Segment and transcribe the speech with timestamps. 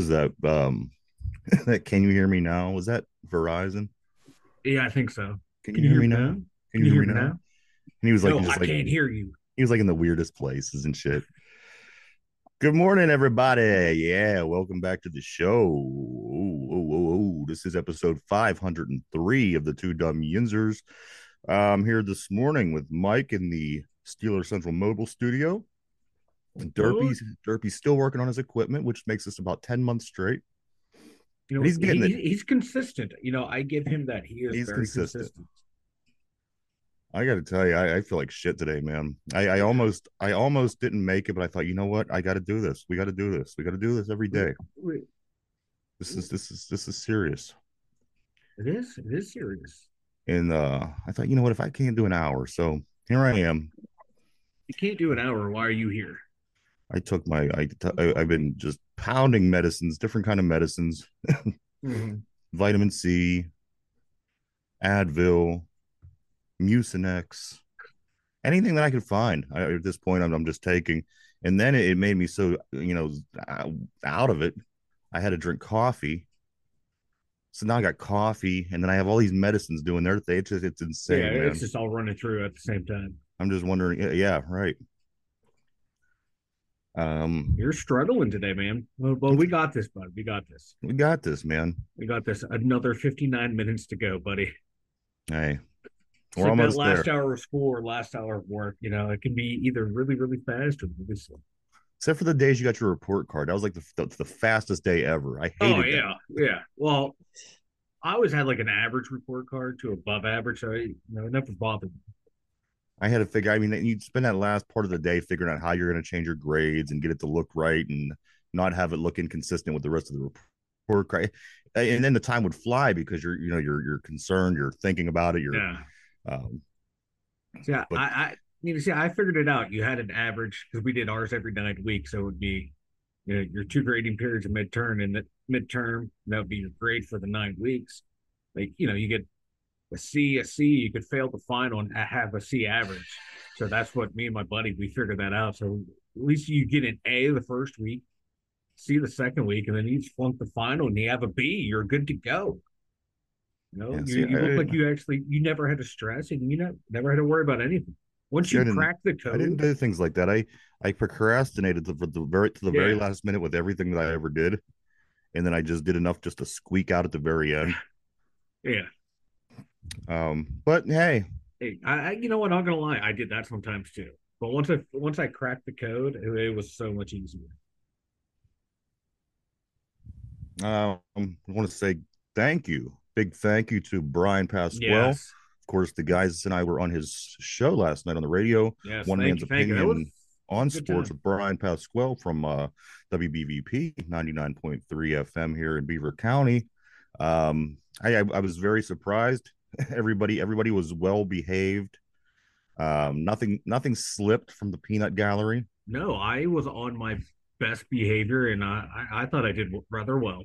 [0.00, 0.32] Was that?
[0.42, 0.92] Um,
[1.66, 2.70] that can you hear me now?
[2.70, 3.90] Was that Verizon?
[4.64, 5.38] Yeah, I think so.
[5.62, 6.36] Can you, hear, me now?
[6.72, 7.32] Can you, hear me now?
[7.32, 7.38] And
[8.00, 9.34] he was like, no, just I like can't hear you.
[9.56, 11.22] he was like in the weirdest places and shit.
[12.62, 13.92] Good morning, everybody.
[14.02, 15.66] Yeah, welcome back to the show.
[15.66, 17.44] Ooh, ooh, ooh.
[17.46, 20.78] This is episode 503 of the Two Dumb Yinzers.
[21.46, 25.62] I'm here this morning with Mike in the Steeler Central Mobile Studio.
[26.58, 30.40] Derpy's Derpy's still working on his equipment, which makes us about 10 months straight.
[31.48, 33.12] You know, He's getting he- he's consistent.
[33.22, 34.24] You know, I give him that.
[34.24, 35.12] He is He's very consistent.
[35.22, 35.46] consistent.
[37.12, 39.16] I got to tell you, I, I feel like shit today, man.
[39.34, 42.06] I, I almost, I almost didn't make it, but I thought, you know what?
[42.12, 42.84] I got to do this.
[42.88, 43.56] We got to do this.
[43.58, 44.52] We got to do this every day.
[44.76, 45.02] Wait,
[45.98, 47.52] This is, this is, this is serious.
[48.58, 48.96] It is.
[48.96, 49.88] It is serious.
[50.28, 51.50] And uh, I thought, you know what?
[51.50, 53.72] If I can't do an hour, so here I am.
[54.68, 55.50] You can't do an hour.
[55.50, 56.16] Why are you here?
[56.92, 62.16] I took my, I, I I've been just pounding medicines, different kind of medicines, mm-hmm.
[62.52, 63.46] vitamin C,
[64.84, 65.62] Advil,
[66.60, 67.58] Mucinex,
[68.44, 69.46] anything that I could find.
[69.54, 71.04] I, at this point, I'm, I'm just taking.
[71.42, 73.12] And then it, it made me so, you know,
[73.48, 73.72] out-
[74.04, 74.54] out of it.
[75.12, 76.26] I had to drink coffee.
[77.52, 80.38] So now I got coffee, and then I have all these medicines doing their thing.
[80.38, 81.48] It's just, it's insane, yeah, man.
[81.48, 83.16] it's just all running through at the same time.
[83.40, 84.00] I'm just wondering.
[84.00, 84.76] Yeah, yeah, right.
[86.96, 88.86] Um, You're struggling today, man.
[88.98, 90.12] Well, well, we got this, bud.
[90.16, 90.74] We got this.
[90.82, 91.76] we got this, man.
[91.96, 92.42] We got this.
[92.42, 94.52] Another 59 minutes to go, buddy.
[95.28, 95.58] Hey,
[96.36, 97.14] we're like that last there.
[97.14, 98.76] hour of school or last hour of work.
[98.80, 101.40] You know, it can be either really, really fast or really slow.
[101.98, 103.48] Except for the days you got your report card.
[103.48, 105.38] That was like the, the, the fastest day ever.
[105.40, 105.90] I hated Oh that.
[105.90, 106.58] yeah, yeah.
[106.76, 107.14] Well,
[108.02, 111.26] I always had like an average report card to above average, so I, you know,
[111.26, 112.00] it never bothered me.
[113.00, 113.50] I had to figure.
[113.50, 116.02] I mean, you'd spend that last part of the day figuring out how you're going
[116.02, 118.12] to change your grades and get it to look right and
[118.52, 120.30] not have it look inconsistent with the rest of the
[120.88, 121.30] report.
[121.74, 125.08] And then the time would fly because you're, you know, you're you're concerned, you're thinking
[125.08, 125.42] about it.
[125.42, 125.78] You're, Yeah.
[126.28, 126.60] um,
[127.62, 129.72] So, yeah, But- I, I, you know, see, I figured it out.
[129.72, 132.72] You had an average because we did ours every nine weeks, so it would be,
[133.26, 136.10] you know, your two grading periods of midterm and the midterm.
[136.26, 138.02] That would be your grade for the nine weeks.
[138.54, 139.26] Like, you know, you get
[139.92, 140.64] a C, a C.
[140.64, 143.18] You could fail the final and have a C average.
[143.56, 145.56] So that's what me and my buddy we figured that out.
[145.56, 145.80] So
[146.16, 148.02] at least you get an A the first week,
[148.76, 151.66] C the second week, and then you flunk the final and you have a B.
[151.68, 152.60] You're good to go.
[153.72, 156.50] You know, Yeah, you, you look like you actually you never had to stress and
[156.50, 157.94] you know, never had to worry about anything.
[158.30, 160.30] Once you crack the code, I didn't do things like that.
[160.30, 160.46] I
[160.82, 164.28] I procrastinated to, the very to the very last minute with everything that I ever
[164.28, 164.60] did,
[165.34, 167.74] and then I just did enough just to squeak out at the very end.
[168.64, 168.82] yeah.
[170.08, 171.24] Um, but hey,
[171.60, 172.52] Hey, I, I you know what?
[172.52, 174.10] I'm not gonna lie, I did that sometimes too.
[174.40, 177.48] But once I once I cracked the code, it, it was so much easier.
[180.62, 181.96] um, I want to say
[182.34, 184.88] thank you, big thank you to Brian Pasquale.
[184.90, 188.28] Yes, Of course, the guys and I were on his show last night on the
[188.28, 189.06] radio, yes.
[189.06, 189.74] One Man's you, thank you.
[189.74, 190.12] That Opinion
[190.48, 191.16] on sports time.
[191.16, 192.68] with Brian Pasquale from uh,
[193.12, 196.66] WBVP 99.3 FM here in Beaver County.
[197.20, 199.50] Um, I, I I was very surprised.
[199.94, 201.98] Everybody everybody was well behaved.
[202.76, 205.66] Um, nothing nothing slipped from the peanut gallery.
[205.86, 207.18] No, I was on my
[207.58, 210.44] best behavior, and I I, I thought I did rather well.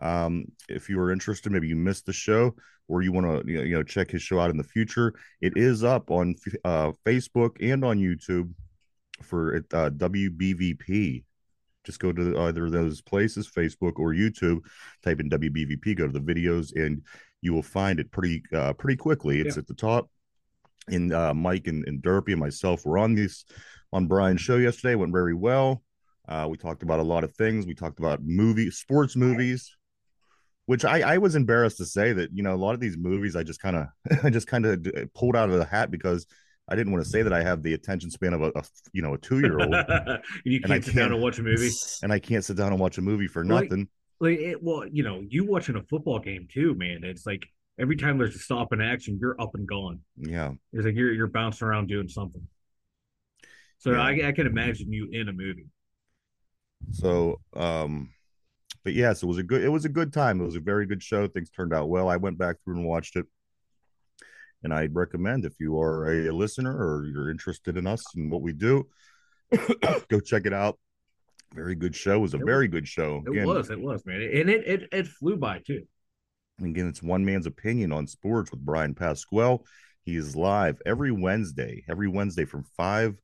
[0.00, 2.54] Um, if you are interested, maybe you missed the show
[2.88, 5.14] or you want to you know, you know check his show out in the future,
[5.40, 8.52] it is up on uh, Facebook and on YouTube
[9.22, 11.24] for uh, WBVP.
[11.84, 14.60] Just go to either of those places, Facebook or YouTube.
[15.02, 17.02] Type in WBVP, go to the videos, and
[17.42, 19.40] you will find it pretty uh, pretty quickly.
[19.40, 19.60] It's Yeah.
[19.60, 20.08] at the top.
[20.88, 23.44] And uh, Mike and, and Derpy and myself were on this
[23.92, 24.94] on Brian's show yesterday.
[24.94, 25.82] Went very well.
[26.28, 27.66] Uh, we talked about a lot of things.
[27.66, 29.76] We talked about movie, sports movies,
[30.66, 33.36] which I, I was embarrassed to say that you know a lot of these movies
[33.36, 33.86] I just kind of
[34.24, 36.26] I just kind of pulled out of the hat because
[36.68, 38.62] I didn't want to say that I have the attention span of a, a
[38.92, 39.74] you know a two year old
[40.44, 41.70] you And I can't sit down and watch a movie.
[42.02, 43.88] and I can't sit down and watch a movie for Well, nothing.
[44.22, 47.00] Like, it, well, you know, you watching a football game too, man.
[47.02, 47.44] It's like
[47.76, 49.98] every time there's a stop in action, you're up and gone.
[50.16, 52.46] Yeah, It's like you're you're bouncing around doing something.
[53.78, 54.02] So Yeah.
[54.02, 55.66] I, I can imagine you in a movie.
[56.92, 58.10] So, um,
[58.84, 59.64] but yes, it was a good.
[59.64, 60.40] It was a good time.
[60.40, 61.26] It was a very good show.
[61.26, 62.08] Things turned out well.
[62.08, 63.26] I went back through and watched it,
[64.62, 68.40] and I'd recommend if you are a listener or you're interested in us and what
[68.42, 68.86] we do,
[70.08, 70.78] go check it out.
[71.54, 72.16] Very good show.
[72.16, 73.22] It was a It very good show.
[73.26, 75.86] It was, it was, man, and it it it flew by too.
[76.62, 79.58] again, it's one man's opinion on sports with Brian Pasquale.
[80.04, 83.16] He is live every Wednesday, every Wednesday from 5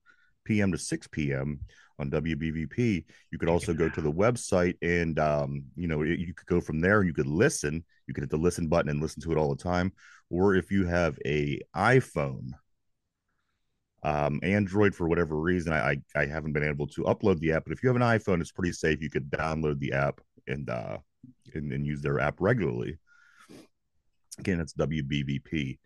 [0.44, 0.72] p.m.
[0.72, 1.60] to 6 p.m.
[1.98, 3.04] on WBVP.
[3.30, 6.80] You could also go to the website and, um, you know, you could go from
[6.80, 7.84] there and you could listen.
[8.06, 9.92] You could hit the listen button and listen to it all the time.
[10.30, 12.50] Or if you have a iPhone,
[14.02, 17.64] um, Android for whatever reason, I, I, I haven't been able to upload the app.
[17.64, 19.02] But if you have an iPhone, it's pretty safe.
[19.02, 20.98] You could download the app and uh,
[21.54, 22.98] and, and use their app regularly.
[24.38, 25.78] Again, it's WBVP.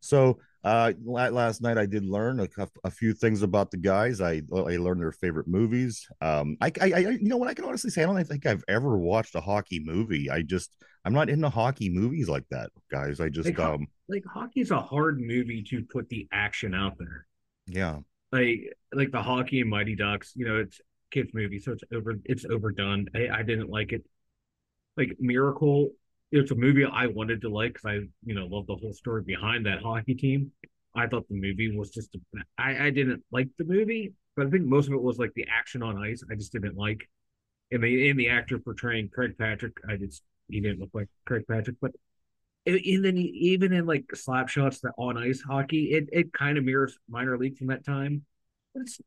[0.00, 2.48] So uh, last night I did learn a,
[2.84, 4.20] a, few things about the guys.
[4.20, 6.06] I I learned their favorite movies.
[6.20, 8.64] Um, I, I, I you know what I can honestly say I don't think I've
[8.68, 10.30] ever watched a hockey movie.
[10.30, 10.70] I just
[11.04, 13.20] I'm not into hockey movies like that, guys.
[13.20, 17.26] I just like, um like hockey's a hard movie to put the action out there.
[17.66, 17.98] Yeah,
[18.32, 20.32] like like the hockey and Mighty Ducks.
[20.34, 20.80] You know, it's
[21.10, 22.14] kids movie, so it's over.
[22.24, 23.08] It's overdone.
[23.14, 24.04] I, I didn't like it.
[24.96, 25.90] Like Miracle
[26.32, 27.92] it's a movie I wanted to like because I,
[28.24, 30.52] you know, love the whole story behind that hockey team.
[30.94, 32.16] I thought the movie was just,
[32.58, 35.46] I, I didn't like the movie, but I think most of it was like the
[35.50, 36.22] action on ice.
[36.30, 37.08] I just didn't like,
[37.70, 41.44] and the in the actor portraying Craig Patrick, I just he didn't look like Craig
[41.48, 41.92] Patrick, but
[42.66, 46.64] and then even in like slap shots that on ice hockey, it it kind of
[46.64, 48.24] mirrors minor league from that time.
[48.74, 49.00] But it's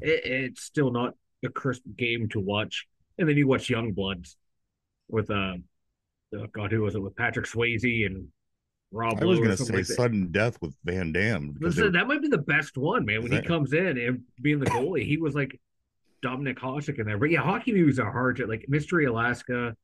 [0.00, 1.14] it, it's still not
[1.44, 2.86] a crisp game to watch.
[3.18, 4.36] And then you watch Young Bloods
[5.08, 5.54] with uh
[6.34, 8.28] oh God, who was it with Patrick Swayze and
[8.92, 9.20] Rob?
[9.20, 11.56] I was going to say like sudden death with Van Damme.
[11.60, 13.22] Listen, that might be the best one, man.
[13.22, 13.42] When that...
[13.42, 15.60] he comes in and being the goalie, he was like
[16.24, 17.18] Dominik Hasek in there.
[17.18, 19.74] But yeah, hockey movies are hard to like Mystery Alaska.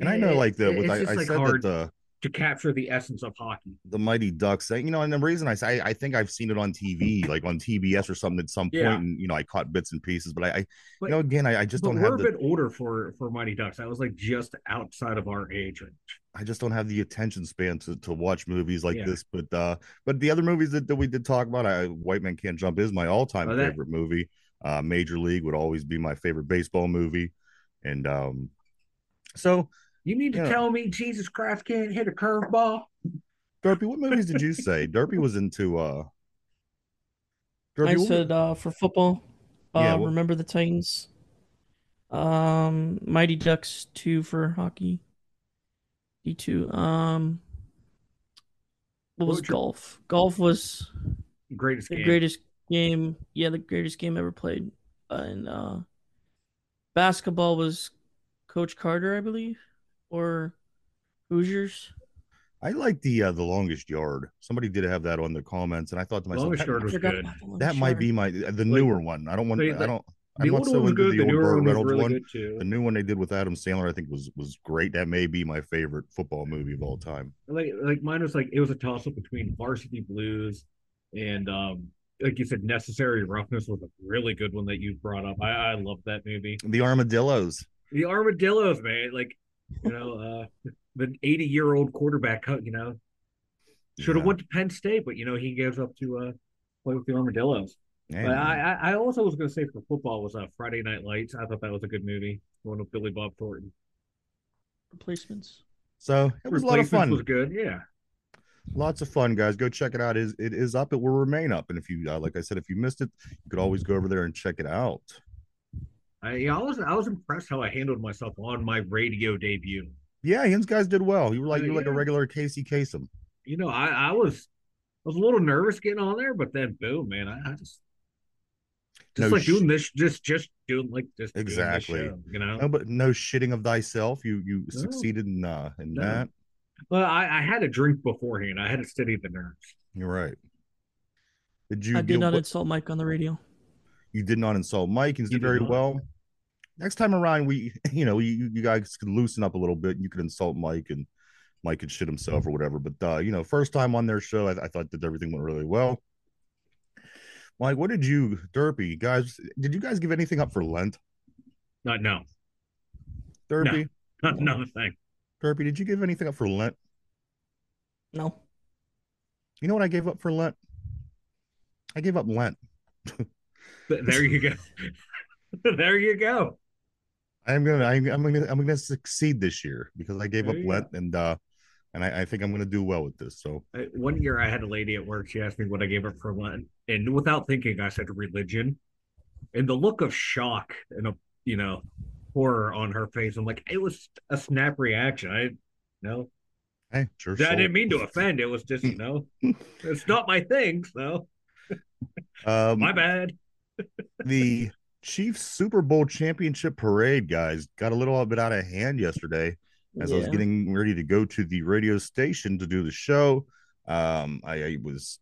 [0.00, 1.90] And I know, like the with I, I like said that the
[2.24, 3.72] to capture the essence of hockey.
[3.90, 6.50] The Mighty Ducks, you know, and the reason I say I, I think I've seen
[6.50, 8.94] it on TV, like on TBS or something at some point, yeah.
[8.94, 10.66] and you know, I caught bits and pieces, but I, I
[11.00, 12.18] but, you know, again, I, I just don't we're have.
[12.18, 13.78] We're a bit older for for Mighty Ducks.
[13.78, 15.92] I was like just outside of our age range.
[16.34, 19.04] I just don't have the attention span to, to watch movies like yeah.
[19.04, 19.22] this.
[19.30, 19.76] But uh,
[20.06, 22.78] but the other movies that, that we did talk about, I, White Man Can't Jump
[22.78, 24.30] is my all time oh, favorite movie.
[24.64, 27.32] Uh, Major League would always be my favorite baseball movie,
[27.82, 28.48] and um,
[29.36, 29.68] so
[30.04, 30.48] you mean to yeah.
[30.48, 32.82] tell me Jesus Christ can't hit a curveball?
[33.64, 34.86] Derpy, what movies did you say?
[34.86, 36.04] Derpy was into uh
[37.76, 39.22] Derpy, I said uh for football.
[39.74, 40.06] Uh yeah, what...
[40.06, 41.08] remember the Titans.
[42.10, 45.00] Um Mighty Ducks 2 for hockey.
[46.26, 46.72] D2.
[46.74, 47.40] Um
[49.16, 50.00] what was golf?
[50.08, 50.90] Golf was
[51.56, 52.04] greatest the game.
[52.04, 52.40] greatest
[52.70, 53.16] game.
[53.32, 54.70] Yeah, the greatest game ever played.
[55.08, 55.76] Uh, and uh
[56.94, 57.90] basketball was
[58.48, 59.58] Coach Carter, I believe
[60.14, 60.54] or
[61.28, 61.92] Hoosiers?
[62.62, 64.30] I like the uh, the longest yard.
[64.40, 66.96] Somebody did have that on the comments, and I thought to myself, longest yard was
[66.96, 67.28] good.
[67.58, 69.28] That might be my the newer like, one.
[69.28, 69.60] I don't want.
[69.60, 70.04] I don't.
[70.40, 72.58] I'm not so into the, the old Burt Reynolds really one.
[72.58, 74.92] The new one they did with Adam Sandler, I think was was great.
[74.92, 77.32] That may be my favorite football movie of all time.
[77.46, 80.64] Like like mine was like it was a toss up between Varsity Blues
[81.12, 81.88] and um
[82.22, 85.36] like you said, Necessary Roughness was a really good one that you brought up.
[85.42, 86.58] I I love that movie.
[86.64, 87.64] The Armadillos.
[87.92, 89.10] The Armadillos, man.
[89.12, 89.36] Like
[89.82, 92.96] you know, uh, the 80 year old quarterback, you know,
[93.98, 94.28] should have yeah.
[94.28, 96.32] went to Penn State, but you know he gives up to uh,
[96.82, 97.76] play with the Armadillos.
[98.10, 101.34] but I, I also was going to say for football was uh, Friday Night Lights.
[101.34, 102.40] I thought that was a good movie.
[102.62, 103.72] One with Billy Bob Thornton.
[104.92, 105.62] Replacements.
[105.98, 107.10] So it was a lot of fun.
[107.10, 107.80] Was good, yeah.
[108.74, 109.56] Lots of fun, guys.
[109.56, 110.16] Go check it out.
[110.16, 110.92] It is it is up?
[110.92, 111.66] It will remain up.
[111.68, 113.94] And if you, uh, like I said, if you missed it, you could always go
[113.94, 115.02] over there and check it out.
[116.24, 119.88] I, yeah, I was I was impressed how I handled myself on my radio debut.
[120.22, 121.34] Yeah, his guys did well.
[121.34, 121.86] You were like uh, you were yeah.
[121.86, 123.08] like a regular Casey Kasem.
[123.44, 124.48] You know, I I was
[125.04, 127.78] I was a little nervous getting on there, but then boom, man, I, I just
[129.14, 132.00] just no like sh- doing this, just just doing like just exactly.
[132.00, 134.24] Show, you know, no, but no shitting of thyself.
[134.24, 134.80] You you no.
[134.80, 136.02] succeeded in uh in no.
[136.02, 136.28] that.
[136.88, 138.58] Well, I, I had a drink beforehand.
[138.58, 139.76] I had to steady the nerves.
[139.94, 140.36] You're right.
[141.68, 141.98] Did you?
[141.98, 143.38] I did not what, insult Mike on the radio.
[144.12, 145.68] You did not insult Mike and did very not.
[145.68, 146.00] well
[146.78, 149.98] next time around, we, you know, you, you guys could loosen up a little bit.
[149.98, 151.06] You could insult Mike and
[151.62, 152.78] Mike could shit himself or whatever.
[152.78, 155.44] But, uh, you know, first time on their show, I, I thought that everything went
[155.44, 156.02] really well.
[157.60, 160.98] Mike, what did you, Derpy, guys, did you guys give anything up for Lent?
[161.84, 162.22] Not, no.
[163.50, 163.88] Derpy?
[164.22, 164.92] No, not another thing.
[165.42, 166.76] Derpy, did you give anything up for Lent?
[168.12, 168.34] No.
[169.60, 170.56] You know what I gave up for Lent?
[171.96, 172.56] I gave up Lent.
[173.88, 174.54] there you go.
[175.76, 176.58] there you go.
[177.46, 180.64] I'm gonna I'm, I'm, gonna I'm gonna succeed this year because I gave there up
[180.64, 181.36] Lent and uh
[181.92, 183.40] and I, I, think I'm gonna do well with this.
[183.40, 185.28] So one year I had a lady at work.
[185.28, 188.78] She asked me what I gave up for Lent, and without thinking, I said religion.
[189.52, 191.82] And the look of shock and a you know
[192.32, 195.30] horror on her face, I'm like, it was a snap reaction.
[195.30, 195.56] I you
[196.02, 196.30] know.
[196.90, 197.34] Hey, sure.
[197.34, 198.38] I didn't mean to offend.
[198.38, 199.26] It was just, you know,
[199.82, 200.84] it's not my thing.
[200.84, 201.26] So,
[202.46, 203.32] um, my bad.
[204.24, 204.70] the
[205.04, 209.56] Chiefs Super Bowl championship parade, guys, got a little bit out of hand yesterday
[210.00, 210.16] as yeah.
[210.16, 213.44] I was getting ready to go to the radio station to do the show.
[213.86, 215.20] Um, I, I was,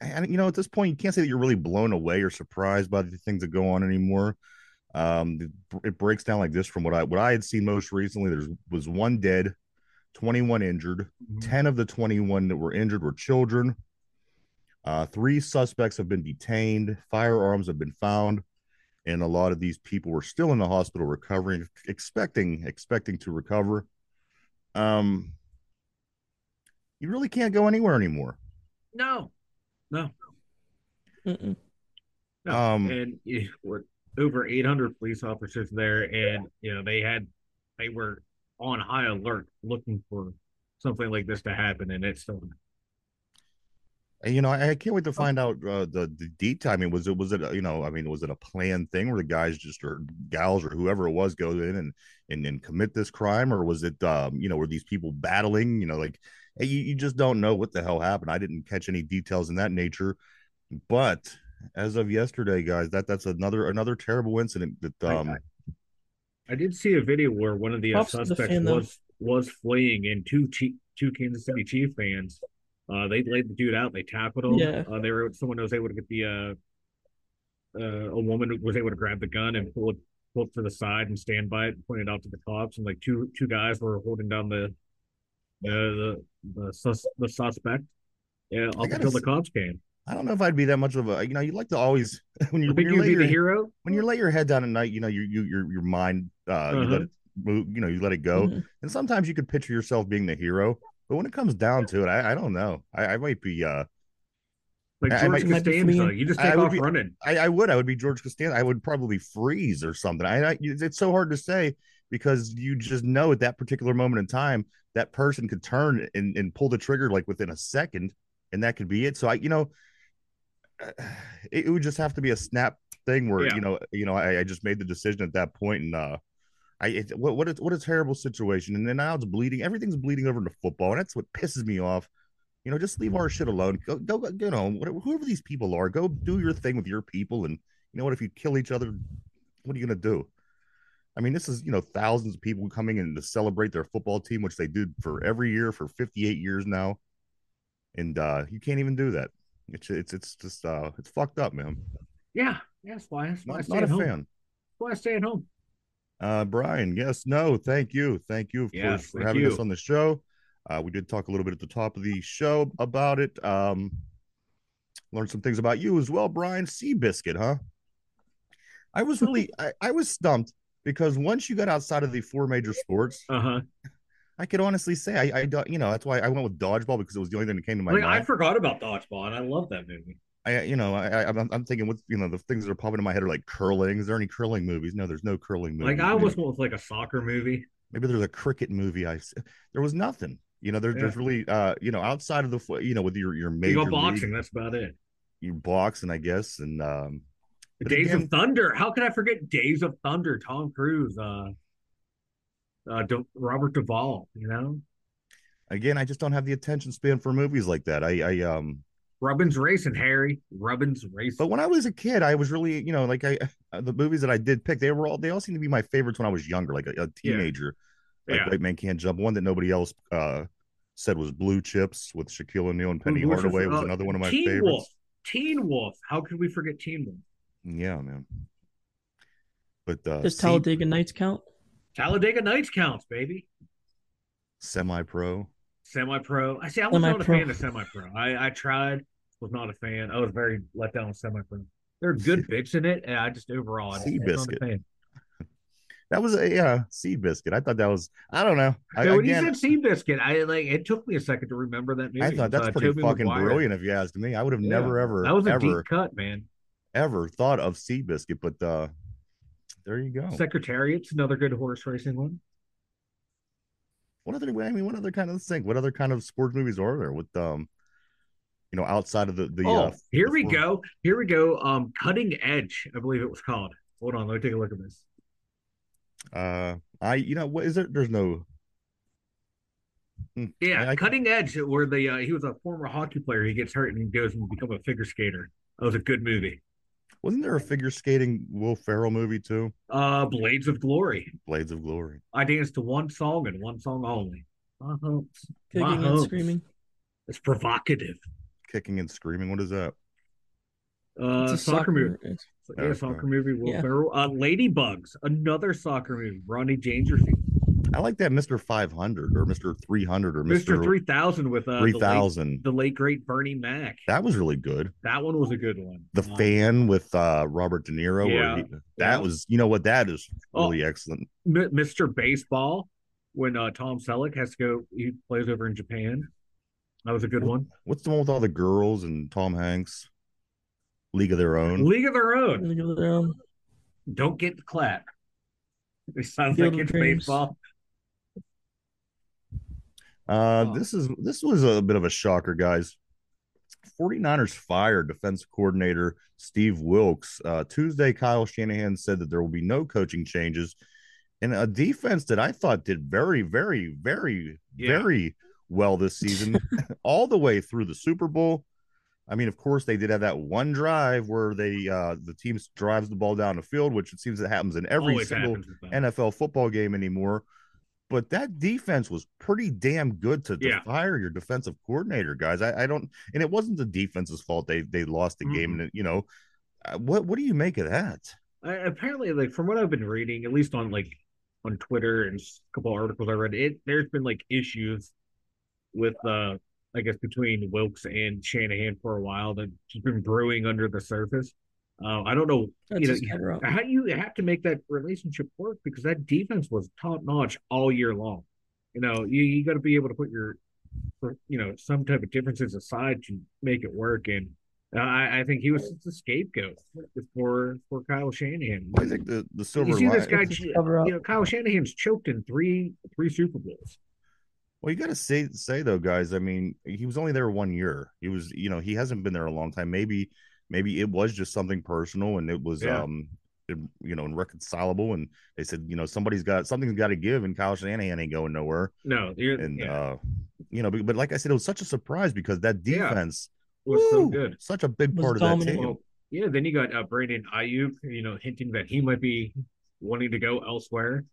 [0.00, 2.30] and you know, at this point, you can't say that you're really blown away or
[2.30, 4.36] surprised by the things that go on anymore.
[4.96, 7.92] Um, it, it breaks down like this from what I what I had seen most
[7.92, 8.30] recently.
[8.30, 9.54] There was one dead,
[10.14, 11.08] 21 injured.
[11.32, 11.48] Mm-hmm.
[11.48, 13.76] 10 of the 21 that were injured were children.
[14.84, 16.96] Uh, three suspects have been detained.
[17.10, 18.42] Firearms have been found,
[19.06, 23.30] and a lot of these people were still in the hospital recovering, expecting expecting to
[23.30, 23.86] recover.
[24.74, 25.32] Um,
[26.98, 28.38] you really can't go anywhere anymore.
[28.94, 29.32] No,
[29.90, 30.10] no,
[31.26, 31.56] Mm-mm.
[32.44, 32.52] no.
[32.56, 33.82] Um, and yeah, we're
[34.18, 37.26] over 800 police officers there, and you know they had
[37.78, 38.22] they were
[38.58, 40.32] on high alert, looking for
[40.78, 42.42] something like this to happen, and it's still
[44.24, 45.14] you know, I can't wait to oh.
[45.14, 46.72] find out uh, the the detail.
[46.72, 49.08] I mean, was it was it you know, I mean, was it a planned thing
[49.08, 51.92] where the guys just or gals or whoever it was go in and
[52.28, 55.80] and, and commit this crime, or was it um, you know, were these people battling?
[55.80, 56.20] You know, like
[56.58, 58.30] you, you just don't know what the hell happened.
[58.30, 60.16] I didn't catch any details in that nature,
[60.88, 61.34] but
[61.74, 65.30] as of yesterday, guys, that that's another another terrible incident that um.
[65.30, 65.36] I, I,
[66.50, 70.26] I did see a video where one of the uh, suspects was was fleeing, and
[70.26, 72.40] two two Kansas City Chief fans
[72.92, 73.92] uh, they laid the dude out.
[73.92, 74.54] They tackled him.
[74.54, 74.82] Yeah.
[74.90, 78.90] Uh, they were someone was able to get the uh, uh, a woman was able
[78.90, 79.96] to grab the gun and pull it
[80.34, 82.38] pull it to the side and stand by it and point it out to the
[82.46, 82.78] cops.
[82.78, 84.70] And like two two guys were holding down the uh,
[85.62, 87.84] the the, sus, the suspect.
[88.50, 89.80] Yeah, up until the cops came.
[90.08, 91.76] I don't know if I'd be that much of a you know you like to
[91.76, 92.20] always
[92.50, 94.70] when you when you lay your, the hero when you lay your head down at
[94.70, 96.80] night you know you you your your mind uh uh-huh.
[96.80, 97.10] you let it
[97.44, 98.58] move you know you let it go mm-hmm.
[98.82, 100.78] and sometimes you could picture yourself being the hero
[101.10, 102.84] but when it comes down to it, I, I don't know.
[102.94, 103.84] I, I might be uh
[105.02, 106.14] like George Costanza.
[106.14, 107.16] You just take off be, running.
[107.24, 107.68] I, I would.
[107.68, 108.56] I would be George Costanza.
[108.56, 110.24] I would probably freeze or something.
[110.24, 111.74] I, I it's so hard to say
[112.10, 116.36] because you just know at that particular moment in time that person could turn and,
[116.36, 118.12] and pull the trigger like within a second,
[118.52, 119.16] and that could be it.
[119.16, 119.70] So I, you know,
[121.50, 123.54] it, it would just have to be a snap thing where yeah.
[123.56, 126.18] you know, you know, I, I just made the decision at that point and uh
[126.80, 128.74] I it, what what a, what a terrible situation.
[128.74, 129.62] And then now it's bleeding.
[129.62, 132.08] Everything's bleeding over into football, and that's what pisses me off.
[132.64, 133.78] You know, just leave our shit alone.
[133.86, 137.02] Go, go you know, whatever, whoever these people are, go do your thing with your
[137.02, 137.44] people.
[137.44, 137.52] And
[137.92, 138.12] you know what?
[138.12, 138.94] If you kill each other,
[139.62, 140.26] what are you gonna do?
[141.16, 144.20] I mean, this is you know thousands of people coming in to celebrate their football
[144.20, 146.98] team, which they did for every year for 58 years now,
[147.96, 149.30] and uh you can't even do that.
[149.72, 151.76] It's it's it's just uh it's fucked up, man.
[152.32, 153.28] Yeah, yeah, that's why.
[153.28, 154.00] That's why not, I stay not a home.
[154.00, 154.18] fan.
[154.18, 155.46] That's why I stay at home.
[156.20, 159.52] Uh, Brian, yes, no, thank you, thank you, of yes, course, for having you.
[159.52, 160.22] us on the show.
[160.68, 163.42] Uh, we did talk a little bit at the top of the show about it.
[163.44, 163.90] Um,
[165.12, 166.66] learned some things about you as well, Brian.
[166.66, 167.56] Seabiscuit, huh?
[168.92, 170.52] I was really, I, I was stumped
[170.84, 173.60] because once you got outside of the four major sports, uh-huh.
[174.38, 177.16] I could honestly say I, I, you know, that's why I went with dodgeball because
[177.16, 178.22] it was the only thing that came to my like, mind.
[178.22, 180.18] I forgot about dodgeball, and I love that movie.
[180.46, 182.98] I, you know, I, I'm, I'm thinking what you know the things that are popping
[182.98, 183.98] in my head are like curling.
[183.98, 184.94] Is there any curling movies?
[184.94, 185.98] No, there's no curling movies.
[185.98, 187.66] Like I almost with like a soccer movie.
[187.92, 189.06] Maybe there's a cricket movie.
[189.06, 189.20] I
[189.72, 190.38] there was nothing.
[190.62, 191.00] You know, there, yeah.
[191.00, 193.84] there's really uh, you know, outside of the you know with your your major you
[193.84, 194.30] go boxing.
[194.30, 194.96] League, that's about it.
[195.40, 197.22] You boxing, I guess, and um,
[197.86, 198.74] Days again, of Thunder.
[198.74, 200.38] How can I forget Days of Thunder?
[200.38, 201.48] Tom Cruise, uh,
[202.90, 203.02] uh,
[203.34, 204.28] Robert Duvall.
[204.34, 204.80] You know.
[205.70, 208.02] Again, I just don't have the attention span for movies like that.
[208.02, 208.84] I, I um
[209.20, 210.40] Rubbin's racing, Harry.
[210.50, 211.36] Rubbin's racing.
[211.38, 213.38] But when I was a kid, I was really, you know, like I
[213.72, 215.68] uh, the movies that I did pick, they were all they all seemed to be
[215.68, 217.76] my favorites when I was younger, like a, a teenager.
[218.26, 218.34] Yeah.
[218.34, 218.50] Like yeah.
[218.50, 219.18] White Man Can't Jump.
[219.18, 220.44] One that nobody else uh
[220.94, 224.14] said was Blue Chips with Shaquille O'Neal and Penny Blue Hardaway was, uh, another one
[224.14, 224.64] of my Teen favorites.
[224.64, 224.88] Wolf.
[225.24, 225.98] Teen Wolf.
[226.08, 227.18] How could we forget Teen Wolf?
[227.64, 228.26] Yeah, man.
[229.86, 231.42] But uh does Talladega Nights count?
[231.94, 233.46] Talladega Nights counts, baby.
[234.60, 235.02] Semi
[235.92, 236.00] pro.
[236.02, 236.60] Semi pro.
[236.60, 236.82] I see.
[236.82, 238.10] I was not a fan of semi pro.
[238.14, 239.04] I I tried
[239.40, 240.10] was not a fan.
[240.10, 241.60] I was very let down with semi pro.
[242.00, 244.82] There are good bits in it, and I just overall I Seabiscuit.
[246.10, 246.80] That was a yeah,
[247.20, 247.52] biscuit.
[247.52, 248.74] I thought that was I don't know.
[248.96, 251.94] I, when again, you said Seabiscuit, I like it took me a second to remember
[251.94, 252.22] that movie.
[252.22, 253.44] I thought that's uh, pretty Tobey fucking Maguire.
[253.44, 254.34] brilliant if you asked me.
[254.34, 254.70] I would have yeah.
[254.70, 256.44] never ever that was a ever, deep cut, man.
[256.94, 258.88] Ever thought of Seabiscuit, but uh
[259.86, 260.28] there you go.
[260.36, 262.40] Secretariat's another good horse racing one.
[264.24, 265.64] What other I mean, what other kind of thing?
[265.64, 267.68] What other kind of sports movies are there with um
[268.72, 269.64] you know, outside of the the.
[269.66, 270.82] Oh, uh, here the we go.
[271.02, 271.58] Here we go.
[271.58, 273.74] Um, Cutting Edge, I believe it was called.
[274.00, 275.00] Hold on, let me take a look at this.
[276.32, 277.86] Uh, I you know what is there?
[277.90, 278.46] There's no.
[280.36, 283.44] Hmm, yeah, I, I, Cutting Edge, where the uh, he was a former hockey player.
[283.44, 285.50] He gets hurt and he goes and become a figure skater.
[285.78, 286.60] That was a good movie.
[287.22, 289.72] Wasn't there a figure skating Will Ferrell movie too?
[289.90, 291.30] Uh, Blades of Glory.
[291.46, 292.20] Blades of Glory.
[292.32, 294.46] I danced to one song and one song only.
[294.80, 295.46] My hopes.
[295.70, 296.24] Kicking My and hopes.
[296.24, 296.62] screaming.
[297.28, 298.16] It's provocative.
[298.72, 299.50] Kicking and screaming.
[299.50, 299.92] What is that?
[301.20, 302.14] Uh, It's a soccer, movie.
[302.22, 302.46] it's-
[302.78, 302.98] Yeah, Okay.
[302.98, 303.52] soccer movie.
[303.52, 303.82] Will Yeah.
[303.82, 304.10] Ferrell.
[304.14, 305.16] Uh, Ladybugs.
[305.22, 306.40] Another soccer movie.
[306.46, 307.39] Ronnie Dangerfield.
[307.92, 308.60] I like that Mr.
[308.60, 309.74] 500 or Mr.
[309.86, 310.76] 300 or Mr.
[310.78, 310.82] Mr.
[310.84, 312.62] 3000 with uh, 3000.
[312.62, 313.96] the late great Bernie Mac.
[314.06, 314.92] That was really good.
[315.02, 316.04] That one was a good one.
[316.14, 318.26] The Uh, fan with uh Robert De Niro.
[318.26, 318.56] where Yeah.
[318.56, 319.18] he- that Yeah.
[319.18, 320.70] was, you know what, that is Oh.
[320.70, 321.28] really excellent.
[321.46, 322.12] M- Mr.
[322.14, 322.88] Baseball
[323.32, 324.84] when uh, Tom Selleck has to go.
[324.94, 326.28] He plays over in Japan.
[327.04, 327.66] That was a good one.
[327.84, 330.08] What's the one with all the girls and Tom Hanks?
[331.12, 331.84] League of Their Own.
[331.84, 332.62] League of Their Own.
[332.68, 333.34] Look at them.
[334.14, 335.06] Don't get the clap.
[336.14, 337.20] It sounds Field like it's Dreams.
[337.24, 337.56] baseball.
[340.30, 340.74] Uh, Oh.
[340.78, 342.96] this is this was a bit of a shocker, guys.
[344.00, 347.40] 49ers fired defense coordinator Steve Wilks.
[347.44, 350.74] Uh, Tuesday, Kyle Shanahan said that there will be no coaching changes.
[351.42, 354.98] And a defense that I thought did very, very, very, Yeah.
[354.98, 355.36] very
[355.68, 356.58] well this season,
[357.02, 358.64] all the way through the Super Bowl.
[359.28, 362.58] I mean, of course, they did have that one drive where they uh the team
[362.76, 365.50] drives the ball down the field, which it seems that happens in every Always single
[365.56, 366.04] happens with them.
[366.04, 367.44] NFL football game anymore.
[368.10, 370.82] But that defense was pretty damn good to, to Yeah.
[370.82, 372.60] fire your defensive coordinator, guys.
[372.60, 375.80] I, I don't, and it wasn't the defense's fault they they lost the game.
[375.80, 376.26] And you know,
[376.84, 378.34] uh, what what do you make of that?
[378.62, 381.10] I, apparently, like from what I've been reading, at least on like
[381.64, 382.42] on Twitter and a
[382.74, 385.12] couple articles I read, it there's been like issues
[385.94, 386.56] with uh
[386.94, 391.00] I guess between Wilks and Shanahan for a while that just been brewing under the
[391.00, 391.54] surface.
[392.02, 394.78] Uh, I don't know That's you know his cover how you have to make that
[394.88, 398.44] relationship work because that defense was top notch all year long.
[398.94, 400.56] You know, you, you got to be able to put your,
[401.48, 404.26] you know, some type of differences aside to make it work.
[404.28, 404.50] And
[404.96, 406.78] uh, I, I think he was just a scapegoat
[407.34, 408.92] for for Kyle Shanahan.
[408.98, 412.28] I think the the silver You see this guy, cover you know, Kyle Shanahan's choked
[412.28, 413.98] in three three Super Bowls.
[414.82, 416.32] Well, you got to say say though, guys.
[416.32, 418.10] I mean, he was only there one year.
[418.20, 419.90] He was, you know, he hasn't been there a long time.
[419.90, 420.30] Maybe
[420.70, 423.02] maybe it was just something personal, and it was Yeah.
[423.02, 423.26] um,
[423.68, 425.14] it- you know, irreconcilable.
[425.14, 428.32] And they said, you know, somebody's got something's got to give, and Kyle Shanahan ain't
[428.32, 428.92] going nowhere.
[429.04, 430.16] No, you're, and yeah, uh
[430.70, 433.48] you know but, but like i said it was such a surprise because that defense
[433.86, 434.56] it was so good.
[434.60, 437.96] such a big part of that team Well, yeah, then you got uh, Brandon Aiyuk,
[438.02, 439.52] you know, hinting that he might be
[440.00, 441.24] wanting to go elsewhere.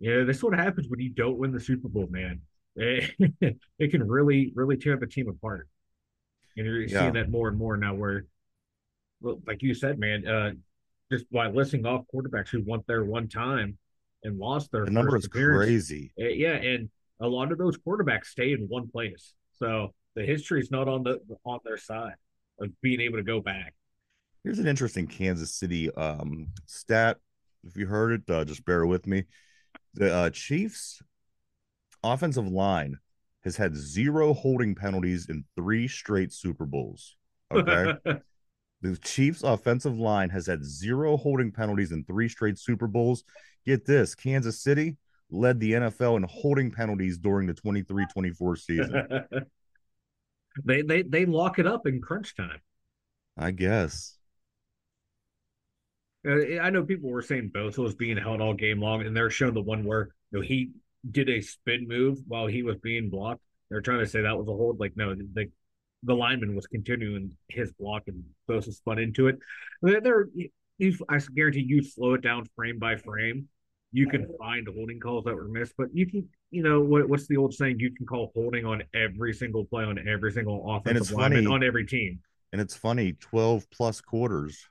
[0.00, 2.40] Yeah, this is what happens when you don't win the Super Bowl, man.
[2.76, 3.10] It,
[3.78, 5.68] it can really, really tear the team apart.
[6.56, 7.00] And you're Yeah.
[7.00, 8.24] seeing that more and more now where, well,
[9.46, 10.50] like you said, man, uh,
[11.10, 13.76] just by listing off quarterbacks who went there one time
[14.22, 15.66] and lost their the number is appearance.
[15.66, 16.88] crazy Uh, yeah, and
[17.20, 21.02] a lot of those quarterbacks stay in one place, so the history is not on
[21.02, 22.14] the on their side
[22.60, 23.74] of being able to go back.
[24.44, 27.16] here's an interesting kansas city um stat
[27.64, 29.24] if you heard it uh, just bear with me
[29.94, 31.02] the uh chiefs
[32.02, 32.98] offensive line
[33.42, 37.16] has had zero holding penalties in three straight super bowls
[37.52, 37.94] okay
[38.84, 43.24] The Chiefs' offensive line has had zero holding penalties in three straight Super Bowls.
[43.64, 44.98] Get this Kansas City
[45.30, 49.08] led the NFL in holding penalties during the 23 24 season.
[50.66, 52.60] they they they lock it up in crunch time.
[53.38, 54.18] I guess.
[56.28, 59.30] Uh, I know people were saying Bosa was being held all game long, and they're
[59.30, 60.72] showing the one where you know, he
[61.10, 63.40] did a spin move while he was being blocked.
[63.70, 64.78] They're trying to say that was a hold.
[64.78, 65.50] Like no, the
[66.04, 69.38] the lineman was continuing his block, and Bosa spun into it.
[69.82, 70.26] They're, they're
[70.78, 73.48] you, I guarantee you slow it down frame by frame.
[73.92, 77.28] You can find holding calls that were missed, but you can, you know, what, what's
[77.28, 77.78] the old saying?
[77.78, 81.54] You can call holding on every single play on every single offensive it's lineman funny-
[81.54, 82.18] on every team.
[82.52, 84.66] And it's funny 12 plus quarters.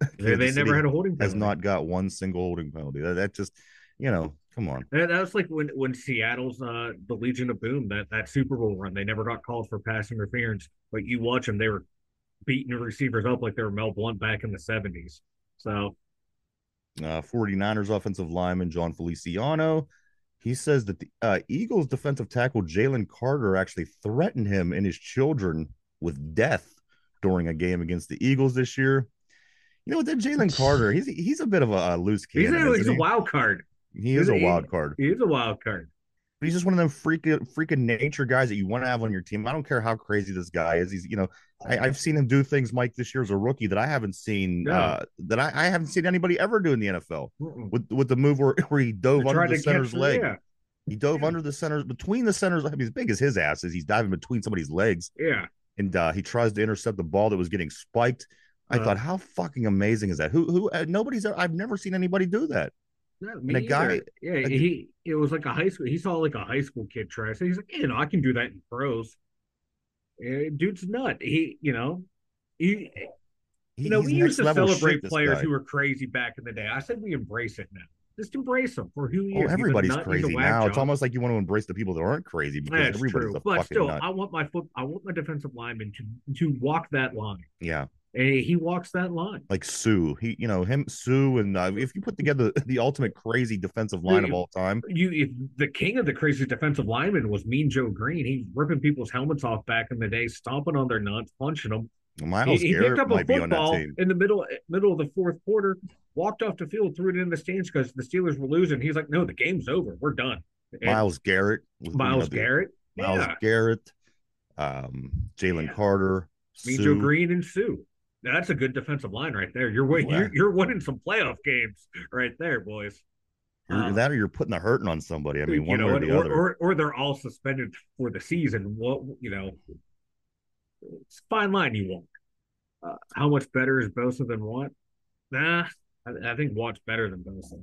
[0.16, 3.00] They, they never City had a holding has not got one single holding penalty.
[3.00, 3.52] That, that just,
[3.98, 4.84] you know, come on.
[4.92, 8.76] That, was like when when Seattle's uh the Legion of Boom that that Super Bowl
[8.76, 8.94] run.
[8.94, 11.84] They never got called for pass interference, but you watch them, they were
[12.46, 15.22] beating the receivers up like they were Mel Blount back in the seventies.
[15.58, 15.96] So
[17.02, 19.88] Uh, 49ers offensive lineman Jon Feliciano.
[20.40, 24.98] He says that the uh, Eagles defensive tackle Jalen Carter actually threatened him and his
[24.98, 26.74] children with death
[27.22, 29.08] during a game against the Eagles this year.
[29.86, 30.06] You know what?
[30.06, 32.68] That Jalen Carter, he's he's a bit of a, a loose he's cannon.
[32.68, 33.64] a, he's isn't a wild card.
[33.94, 34.94] He is he's a wild card.
[34.98, 35.90] He's a wild card.
[36.40, 39.02] But he's just one of them freaking freaking nature guys that you want to have
[39.02, 39.44] on your team.
[39.48, 40.92] I don't care how crazy this guy is.
[40.92, 41.28] He's you know
[41.66, 44.14] I, I've seen him do things, Mike, this year as a rookie that I haven't
[44.14, 44.72] seen No.
[44.72, 47.30] uh, that I, I haven't seen anybody ever do in the NFL.
[47.40, 47.70] Mm-mm.
[47.72, 50.20] With with the move where, where he dove under the center's leg.
[50.22, 50.36] Yeah,
[50.86, 51.26] He dove Yeah.
[51.26, 52.64] under the centers between the centers.
[52.64, 55.46] I mean, as big as his ass is, he's diving between somebody's legs, yeah.
[55.76, 58.28] and uh, he tries to intercept the ball that was getting spiked.
[58.70, 60.30] I uh, thought, how fucking amazing is that?
[60.30, 62.72] Who who uh, nobody's I've never seen anybody do that.
[63.20, 65.86] No, me and a guy, yeah, a, he it was like a high school.
[65.86, 67.32] He saw like a high school kid try.
[67.32, 69.16] So he's like, you know, I can do that in pros.
[70.20, 71.18] Dude's nut.
[71.20, 72.04] He, you know,
[72.58, 72.90] he,
[73.76, 76.68] you know, we used to celebrate players who were crazy back in the day.
[76.72, 77.82] I said we embrace it now.
[78.18, 79.52] Just embrace them for who he oh, is.
[79.52, 80.62] Everybody's crazy now.
[80.62, 80.70] Job.
[80.70, 83.30] It's almost like you want to embrace the people that aren't crazy because That's everybody's
[83.30, 83.36] true.
[83.36, 84.00] a but still, nut.
[84.02, 84.68] I want my foot.
[84.74, 87.44] I want my defensive lineman to to walk that line.
[87.60, 91.72] Yeah, and he walks that line like Suh, He, you know, him, Suh and uh,
[91.76, 95.30] if you put together the ultimate crazy defensive line you, of all time, you if
[95.56, 98.24] the king of the crazy defensive lineman was Mean Joe Greene.
[98.24, 101.90] He's ripping people's helmets off back in the day, stomping on their nuts, punching them.
[102.20, 105.78] Miles he, he picked up a football in the middle middle of the fourth quarter,
[106.14, 108.80] walked off the field, threw it in the stands because the Steelers were losing.
[108.80, 109.96] He's like, "No, the game's over.
[110.00, 110.42] We're done."
[110.72, 113.34] And Myles Garrett, Myles you know, Garrett, Myles yeah.
[113.40, 113.92] Garrett,
[114.56, 115.72] um, Jalen yeah.
[115.74, 116.28] Carter,
[116.66, 117.76] Mean Joe Greene, and Suh.
[118.22, 119.68] That's a good defensive line right there.
[119.68, 120.10] You're winning.
[120.10, 123.00] You're, you're winning some playoff games right there, boys.
[123.70, 125.42] Um, that or you're putting the hurting on somebody.
[125.42, 126.32] I mean, one know, or the or, other.
[126.32, 128.74] Or, or they're all suspended for the season.
[128.76, 129.52] What you know,
[130.82, 132.06] it's fine line you want.
[132.82, 134.70] Uh, how much better is Bosa than Watt?
[135.30, 135.66] Nah,
[136.06, 137.62] I, I think Watt's better than Bosa.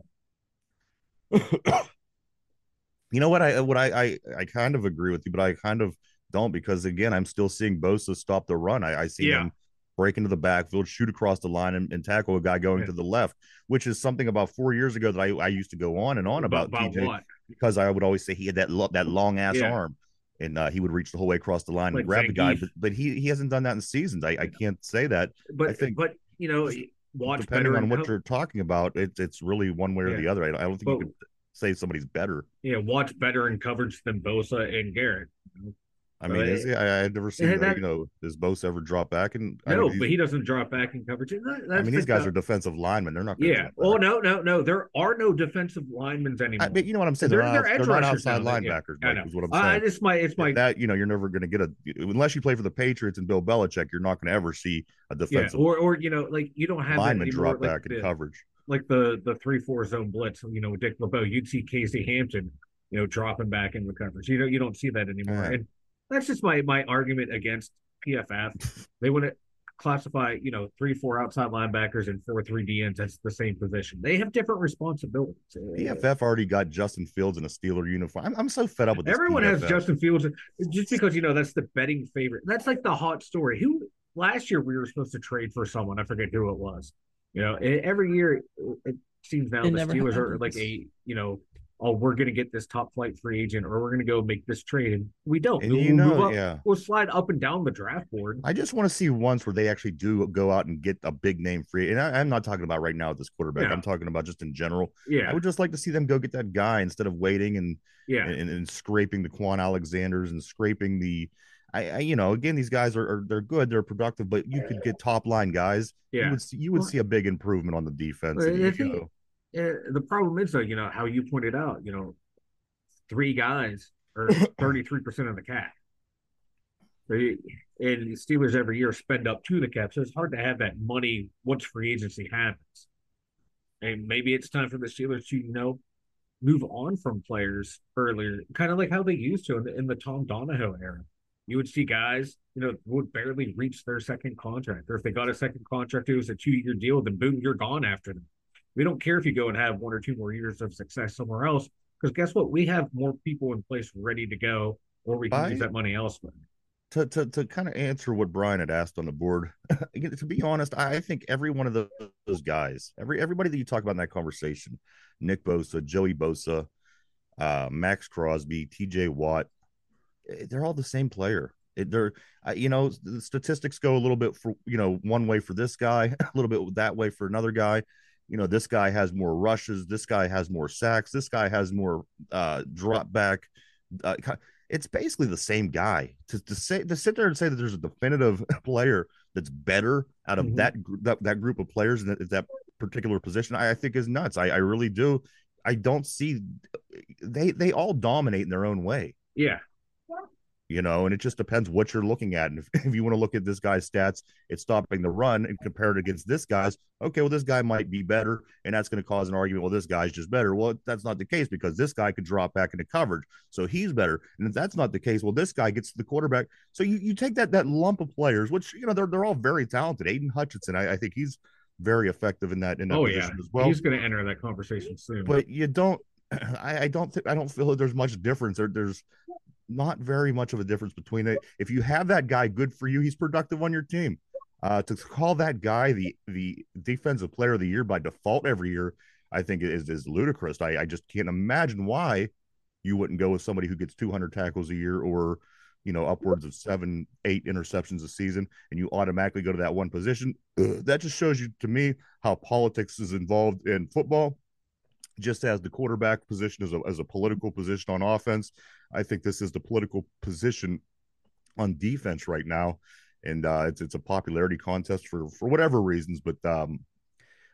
[3.12, 3.42] you know what?
[3.42, 5.98] I what I, I I kind of agree with you, but I kind of
[6.32, 8.84] don't because again, I'm still seeing Bosa stop the run.
[8.84, 9.42] I, I see yeah.
[9.42, 9.52] him
[9.96, 12.88] break into the backfield, shoot across the line, and, and tackle a guy going yeah.
[12.88, 13.36] to the left,
[13.68, 16.28] which is something about four years ago that I, I used to go on and
[16.28, 17.24] on about, about, TJ what?
[17.48, 19.72] because I would always say he had that lo- that long ass yeah.
[19.72, 19.96] arm.
[20.42, 22.34] And uh, he would reach the whole way across the line like and grab the
[22.34, 24.26] guy, but, but he he hasn't done that in seasons.
[24.26, 25.30] I, I can't say that.
[25.54, 26.70] But I think, but you know,
[27.14, 30.44] watch depending on what you're talking about, it's it's really one way or the other.
[30.44, 31.14] I, I don't think but, you could
[31.54, 32.44] say somebody's better.
[32.64, 35.30] Yeah, watch better in coverage than Bosa and Garrett.
[36.22, 39.10] I mean, is he, I, had never seen that, you know, does Bosa ever drop
[39.10, 39.36] back?
[39.36, 41.32] And no, but he doesn't drop back in coverage.
[41.32, 43.14] That, I mean, these guys are defensive linemen.
[43.14, 43.36] They're not.
[43.40, 43.68] Yeah.
[43.78, 44.62] Oh no, no, no.
[44.62, 46.68] There are no defensive linemen anymore.
[46.68, 47.32] I, but you know what I'm saying?
[47.32, 48.96] They're, they're, they're, they're not outside linebackers.
[49.04, 49.84] Yeah, Mike, is what I'm saying.
[49.84, 52.34] Uh, it's my, it's my that you know, you're never going to get a unless
[52.34, 53.92] you play for the Patriots and Bill Belichick.
[53.92, 55.60] You're not going to ever see a defensive.
[55.60, 58.02] Yeah, or, or you know, like you don't have lineman drop back like in the,
[58.02, 58.46] coverage.
[58.68, 60.44] Like the the three four zone blitz.
[60.44, 61.24] You know, with Dick LeBeau.
[61.24, 62.50] You'd see Casey Hampton.
[62.92, 64.30] You know, dropping back in the coverage.
[64.30, 65.44] You know, you don't see that anymore.
[65.44, 65.52] Yeah.
[65.52, 65.68] And
[66.10, 67.72] that's just my my argument against
[68.08, 68.88] PFF.
[69.02, 69.36] they want to
[69.78, 74.00] classify, you know, three, four outside linebackers and four, three DNs as the same position.
[74.02, 75.36] They have different responsibilities.
[75.56, 78.26] PFF already got Justin Fields in a Steeler uniform.
[78.26, 79.14] I'm, I'm so fed up with this.
[79.14, 79.62] Everyone PFF.
[79.62, 80.26] has Justin Fields
[80.70, 82.44] just because you know that's the betting favorite.
[82.46, 83.60] That's like the hot story.
[83.60, 86.00] Who last year we were supposed to trade for someone?
[86.00, 86.94] I forget who it was.
[87.34, 88.44] You know, every year
[88.86, 91.42] it seems now it the Steelers are like a you know
[91.80, 94.22] oh, we're going to get this top flight free agent or we're going to go
[94.22, 94.94] make this trade.
[94.94, 95.64] And we don't.
[95.64, 96.60] And we'll, you know, up, yeah.
[96.66, 98.40] We'll slide up and down the draft board.
[98.44, 101.12] I just want to see once where they actually do go out and get a
[101.12, 101.92] big name free.
[101.92, 103.64] And I, am not talking about right now with this quarterback.
[103.64, 103.74] Yeah.
[103.74, 104.94] I'm talking about just in general.
[105.08, 105.30] Yeah.
[105.30, 107.78] I would just like to see them go get that guy instead of waiting and
[108.08, 111.30] yeah and, and scraping the Kwon Alexanders and scraping the
[111.74, 114.64] I, I, you know, again, these guys are, are, they're good, they're productive, but you
[114.66, 115.94] could get top line guys.
[116.14, 118.38] Yeah, you would see, you would see a big improvement on the defense.
[118.46, 119.12] Well,
[119.56, 122.16] the problem is though, you know, how you pointed out, you know,
[123.10, 124.28] three guys are
[124.60, 125.74] 33% of the cap.
[127.10, 127.38] and
[127.80, 129.94] the Steelers every year spend up to the cap.
[129.94, 132.88] So it's hard to have that money once free agency happens.
[133.82, 135.80] And maybe it's time for the Steelers to, you know,
[136.42, 139.88] move on from players earlier, kind of like how they used to in the, in
[139.88, 141.02] the Tom Donahoe era.
[141.48, 144.90] You would see guys, you know, would barely reach their second contract.
[144.90, 147.40] Or if they got a second contract, it was a two year deal, then boom,
[147.42, 148.26] you're gone after them.
[148.76, 151.16] We don't care if you go and have one or two more years of success
[151.16, 151.70] somewhere else.
[152.00, 152.52] Because guess what?
[152.52, 155.96] We have more people in place ready to go, or we can use that money
[155.96, 156.34] elsewhere.
[156.92, 159.52] To, to, to kind of answer what Brian had asked on the board,
[159.96, 161.90] to be honest, I think every one of those,
[162.28, 164.80] those guys, every everybody that you talk about in that conversation,
[165.20, 166.68] Nick Bosa, Joey Bosa,
[167.38, 169.08] uh, Maxx Crosby, T.J.
[169.10, 169.48] Watt,
[170.30, 171.54] eh, they're all the same player.
[171.76, 172.14] It, they're,
[172.48, 175.54] uh, you know, the statistics go a little bit for, you know, one way for
[175.54, 177.82] this guy, a little bit that way for another guy
[178.28, 181.72] you know, this guy has more rushes, this guy has more sacks, this guy has
[181.72, 183.48] more uh, drop back.
[184.04, 184.16] Uh,
[184.70, 186.16] it's basically the same guy.
[186.30, 190.08] To, to say to sit there and say that there's a definitive player that's better
[190.28, 190.56] out of mm-hmm.
[190.56, 192.46] that, that that group of players in that, that
[192.80, 194.38] particular position, I, I, think is nuts.
[194.38, 195.22] I, I really do.
[195.64, 196.42] I don't see
[197.22, 199.16] they they all dominate in their own way.
[199.36, 199.60] Yeah.
[200.68, 202.50] You know, and it just depends what you're looking at.
[202.50, 205.46] And if, if you want to look at this guy's stats, it's stopping the run
[205.46, 206.78] and compare it against this guy's.
[207.04, 209.64] Okay, well, this guy might be better, and that's going to cause an argument.
[209.64, 210.56] Well, this guy's just better.
[210.56, 213.94] Well, that's not the case because this guy could drop back into coverage, so he's
[213.94, 214.22] better.
[214.40, 216.48] And if that's not the case, well, this guy gets the quarterback.
[216.72, 219.36] So you, you take that that lump of players, which you know they're they're all
[219.36, 220.08] very talented.
[220.08, 221.38] Aidan Hutchinson, I, I think he's
[221.80, 223.40] very effective in that in that oh, position yeah.
[223.40, 223.66] as well.
[223.66, 225.26] He's going to enter that conversation soon.
[225.26, 226.02] But you don't.
[226.32, 228.58] I, I don't think I don't feel that there's much difference.
[228.58, 229.04] There, there's
[229.70, 231.40] not very much of a difference between it.
[231.60, 233.02] If you have that guy, good for you.
[233.02, 234.20] He's productive on your team.
[234.64, 238.72] Uh, to call that guy the the defensive player of the year by default every
[238.72, 238.94] year,
[239.32, 240.62] I think is is ludicrous.
[240.62, 242.30] I, I just can't imagine why
[242.84, 245.40] you wouldn't go with somebody who gets 200 tackles a year or
[245.84, 249.74] you know upwards of seven eight interceptions a season and you automatically go to that
[249.74, 254.38] one position Ugh, that just shows you to me how politics is involved in football
[255.20, 258.52] just as the quarterback position is a, as a political position on offense.
[258.94, 260.82] I think this is the political position
[261.58, 262.80] on defense right now,
[263.24, 266.22] and uh, it's it's a popularity contest for for whatever reasons.
[266.22, 266.80] But um,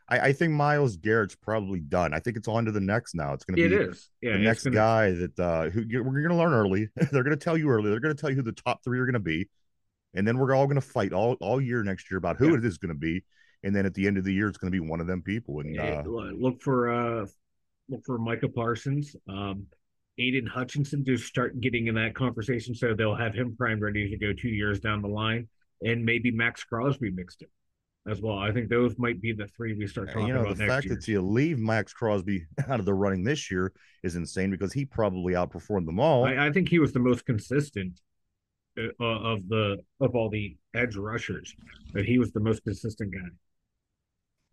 [0.08, 2.12] I, I, think Myles Garrett's probably done.
[2.12, 3.32] I think it's on to the next now.
[3.32, 4.10] It's going to be it is.
[4.20, 4.76] Yeah, the next gonna...
[4.76, 6.88] guy that uh, who we're going to learn early.
[7.12, 7.90] They're going to tell you early.
[7.90, 9.48] They're going to tell you who the top three are going to be,
[10.14, 12.58] and then we're all going to fight all all year next year about who yeah.
[12.58, 13.24] it is going to be.
[13.64, 15.22] And then at the end of the year, it's going to be one of them
[15.22, 15.60] people.
[15.60, 17.26] And uh, look for uh,
[17.92, 19.66] look for Micah Parsons, um,
[20.18, 22.74] Aidan Hutchinson to start getting in that conversation.
[22.74, 25.48] So they'll have him primed ready to go two years down the line,
[25.82, 27.48] and maybe Maxx Crosby mixed in
[28.10, 28.38] as well.
[28.38, 30.56] I think those might be the three we start talking you know, about.
[30.56, 30.94] The fact year.
[30.96, 34.84] that you leave Maxx Crosby out of the running this year is insane because he
[34.84, 36.24] probably outperformed them all.
[36.24, 38.00] I, I think he was the most consistent
[38.78, 41.54] uh, of the of all the edge rushers.
[41.92, 43.28] That he was the most consistent guy.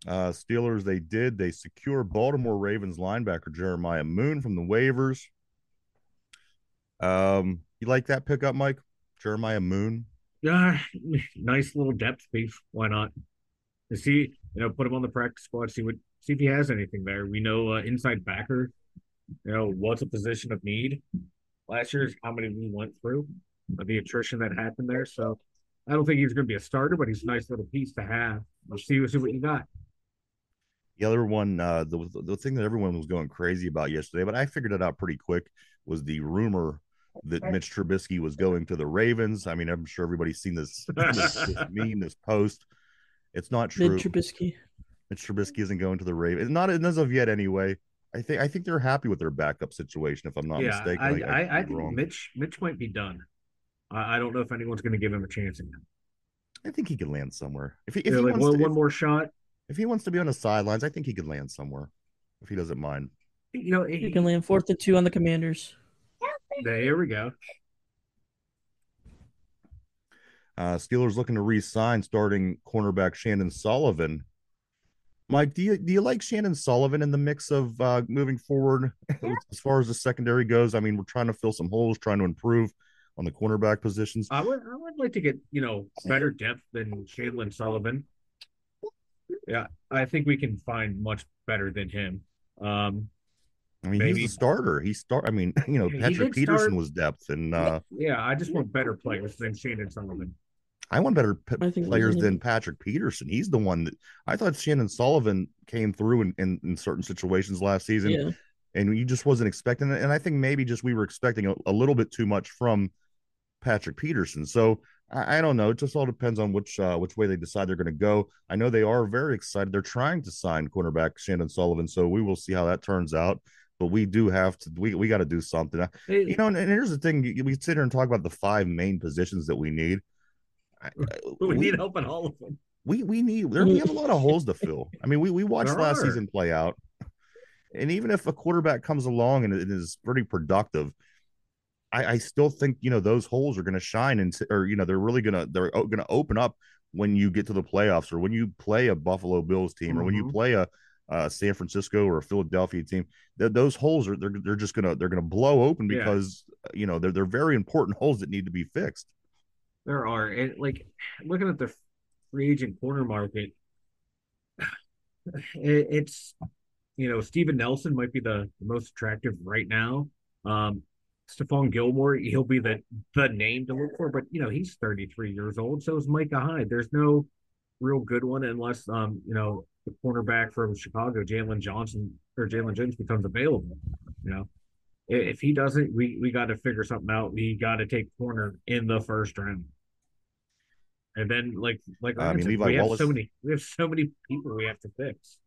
[0.08, 1.38] Uh, Steelers, they did.
[1.38, 5.26] They secure Baltimore Ravens linebacker Jeremiah Moon from the waivers.
[7.00, 8.80] Um, you like that pickup, Mike?
[9.22, 10.06] Jeremiah Moon.
[10.42, 10.78] Yeah,
[11.36, 12.58] nice little depth piece.
[12.72, 13.12] Why not?
[13.92, 15.72] To see, you know, put him on the practice squad.
[15.72, 17.26] See what, see if he has anything there.
[17.26, 18.72] We know uh, inside backer.
[19.44, 21.02] You know, what's a position of need.
[21.68, 23.28] Last year's how many we went through,
[23.68, 25.06] the attrition that happened there.
[25.06, 25.40] So
[25.88, 27.94] I don't think he's going to be a starter, but he's a nice little piece
[27.94, 28.42] to have.
[28.68, 29.66] We'll see, we'll see what you got.
[31.00, 34.36] The other one, uh, the the thing that everyone was going crazy about yesterday, but
[34.36, 35.50] I figured it out pretty quick,
[35.86, 36.82] was the rumor
[37.24, 39.48] that Mitch Trubisky was going to the Ravens.
[39.48, 42.66] I mean, I'm sure everybody's seen this, this, this meme, this post.
[43.34, 43.90] It's not true.
[43.90, 44.56] Mitch Trubisky.
[45.10, 46.50] Mitch Trubisky isn't going to the Ravens.
[46.50, 47.78] Not as of yet, anyway.
[48.14, 50.28] I think I think they're happy with their backup situation.
[50.28, 51.96] If I'm not yeah, mistaken, I, I, I, I think wrong.
[51.96, 53.20] Mitch Mitch might be done.
[53.92, 55.82] I, I don't know if anyone's going to give him a chance again.
[56.66, 57.78] I think he can land somewhere.
[57.88, 59.30] If he, if yeah, he like one, to, one if, more shot,
[59.70, 61.90] if he wants to be on the sidelines, I think he could land somewhere
[62.42, 63.12] if he doesn't mind.
[63.54, 65.76] You know, he, he can land fourth and two on the Commanders.
[66.64, 67.32] There we go.
[70.58, 74.26] Uh, Steelers looking to re-sign starting cornerback Chandon Sullivan.
[75.30, 78.92] Mike, do you do you like Chandon Sullivan in the mix of uh, moving forward
[79.52, 80.74] as far as the secondary goes?
[80.74, 82.72] I mean, we're trying to fill some holes, trying to improve
[83.18, 84.28] on the cornerback positions.
[84.32, 88.06] I would I would like to get you know better depth than Chandon Sullivan.
[89.48, 92.22] Yeah, I think we can find much better than him.
[92.62, 93.10] Um,
[93.84, 94.22] I mean, maybe.
[94.22, 94.82] he's a starter.
[94.82, 95.26] He start.
[95.28, 96.74] I mean, you know, Patrick Peterson start.
[96.74, 100.36] was depth, and uh, yeah, I just want better players than Chandon Sullivan.
[100.92, 103.30] I want better p- players than Patrick Peterson.
[103.30, 103.94] He's the one that
[104.26, 108.30] I thought Chandon Sullivan came through in, in, in certain situations last season, yeah.
[108.74, 110.02] and you just wasn't expecting it.
[110.02, 112.92] And I think maybe just we were expecting a, a little bit too much from
[113.62, 114.48] Patrick Peterson.
[114.48, 114.82] So
[115.12, 115.72] I, I, don't know.
[115.72, 118.30] It just all depends on which uh, which way they decide they're going to go.
[118.50, 119.72] I know they are very excited.
[119.72, 123.42] They're trying to sign cornerback Chandon Sullivan, so we will see how that turns out.
[123.80, 124.72] But we do have to.
[124.76, 125.88] We, we got to do something.
[126.06, 128.30] Hey, you know, and, and, here's the thing: we sit here and talk about the
[128.30, 130.00] five main positions that we need.
[131.40, 132.58] we, we need help in all of them.
[132.86, 133.52] We we need.
[133.52, 134.90] There, we have a lot of holes to fill.
[135.04, 136.06] I mean, we we watched there last are.
[136.06, 136.76] season play out,
[137.74, 140.92] and even if a quarterback comes along and it is pretty productive,
[141.92, 144.76] I, I still think you know those holes are going to shine and or you
[144.76, 146.56] know they're really gonna they're going to open up
[146.92, 150.00] when you get to the playoffs or when you play a Buffalo Bills team mm-hmm.
[150.00, 150.32] or when you mm-hmm.
[150.32, 150.68] play a,
[151.10, 153.06] a, San Francisco or a Philadelphia team.
[153.38, 156.80] those holes are they're they're just gonna they're gonna blow open because yeah.
[156.80, 159.08] you know they're they're very important holes that need to be fixed.
[159.86, 160.86] There are and like
[161.24, 161.74] looking at the
[162.32, 163.52] free agent corner market,
[164.60, 166.36] it, it's
[166.98, 170.08] you know Steven Nelson might be the, the most attractive right now.
[170.46, 170.84] Um,
[171.30, 172.82] Stephon Gilmore, he'll be the
[173.16, 174.10] the name to look for.
[174.10, 175.84] But you know, he's 33 years old.
[175.84, 176.70] So is Micah Hyde.
[176.70, 177.26] There's no
[177.80, 182.76] real good one unless um, you know, the cornerback from Chicago, Jaylon Johnson or Jalen
[182.76, 183.78] Jones becomes available.
[184.24, 184.50] You know.
[185.08, 187.34] if he doesn't, we we got to figure something out.
[187.34, 189.66] We got to take corner in the first round.
[191.16, 194.12] And then, like, like I mean, we Wallace, have so many, we have so many
[194.28, 195.38] people we have to fix.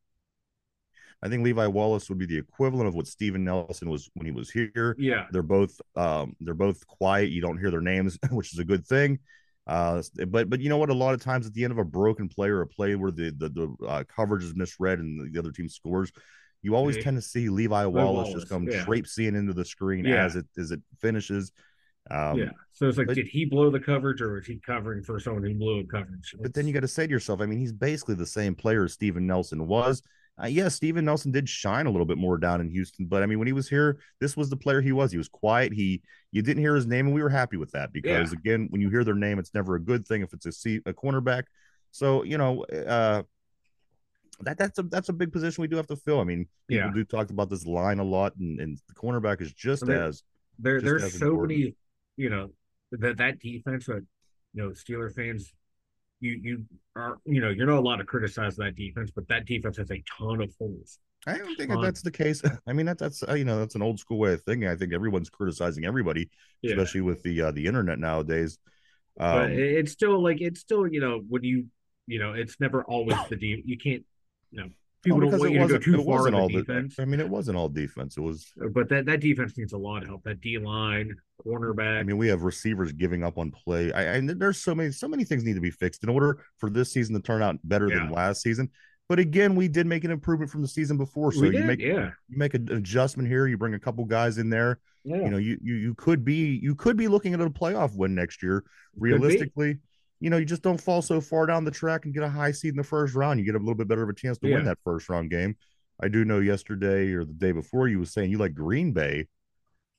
[1.22, 4.32] I think Levi Wallace would be the equivalent of what Steven Nelson was when he
[4.32, 4.96] was here.
[4.98, 7.30] Yeah, they're both, um, they're both quiet.
[7.30, 9.18] You don't hear their names, which is a good thing.
[9.66, 10.90] Uh, but but you know what?
[10.90, 13.12] A lot of times at the end of a broken play or a play where
[13.12, 16.10] the the, the uh, coverage is misread and the other team scores,
[16.62, 18.82] you always tend to see Levi Wallace, Wallace just come yeah.
[18.84, 20.24] traipsing into the screen yeah.
[20.24, 21.52] as it as it finishes.
[22.10, 22.50] Um, yeah.
[22.72, 25.44] So it's like, but, did he blow the coverage or was he covering for someone
[25.44, 26.34] who blew a coverage?
[26.40, 28.84] But then you got to say to yourself, I mean, he's basically the same player
[28.84, 30.02] as Steven Nelson was.
[30.42, 33.26] Uh, yeah, Steven Nelson did shine a little bit more down in Houston, but I
[33.26, 35.12] mean, when he was here, this was the player he was.
[35.12, 35.72] He was quiet.
[35.72, 38.38] He you didn't hear his name, and we were happy with that because yeah.
[38.38, 40.82] again, when you hear their name, it's never a good thing if it's a seat
[40.86, 41.44] a cornerback.
[41.90, 43.22] So you know, uh,
[44.40, 46.20] that that's a that's a big position we do have to fill.
[46.20, 46.94] I mean, people yeah.
[46.94, 50.22] do talk about this line a lot, and, and the cornerback is just there, as
[50.58, 50.76] there.
[50.76, 51.58] Just there's as so important.
[51.58, 51.76] many,
[52.16, 52.50] you know,
[52.92, 53.86] that that defense.
[53.86, 54.06] That
[54.54, 55.52] you know, Steeler fans
[56.22, 56.64] you you
[56.96, 60.02] are you know you're not allowed to criticize that defense, but that defense has a
[60.18, 60.98] ton of holes.
[61.26, 62.42] I don't think that that's the case.
[62.66, 64.68] I mean that that's uh, you know that's an old school way of thinking.
[64.68, 66.30] I think everyone's criticizing everybody,
[66.62, 66.72] yeah.
[66.72, 68.58] especially with the uh, the internet nowadays.
[69.20, 71.66] Um, but it's still like it's still you know when you
[72.06, 73.64] you know it's never always the deep.
[73.66, 74.04] You can't
[74.50, 74.68] you know
[75.02, 76.96] people don't want you to go too far in the defense.
[76.98, 78.16] I mean, it wasn't all defense.
[78.16, 80.22] It was, uh, but that that defense needs a lot of help.
[80.24, 82.00] That D line, cornerback.
[82.00, 83.92] I mean, we have receivers giving up on play.
[83.92, 86.70] I, I there's so many so many things need to be fixed in order for
[86.70, 87.96] this season to turn out better yeah.
[87.96, 88.70] than last season.
[89.08, 91.32] But again, we did make an improvement from the season before.
[91.32, 92.10] So you make yeah.
[92.28, 93.46] you make an adjustment here.
[93.46, 94.78] You bring a couple guys in there.
[95.04, 95.16] Yeah.
[95.16, 98.14] You know, you you you could be you could be looking at a playoff win
[98.14, 98.64] next year.
[98.96, 99.78] Realistically,
[100.22, 102.52] you know, you just don't fall so far down the track and get a high
[102.52, 103.40] seed in the first round.
[103.40, 104.54] You get a little bit better of a chance to yeah.
[104.54, 105.56] win that first round game.
[106.00, 109.26] I do know yesterday or the day before you was saying you like Green Bay.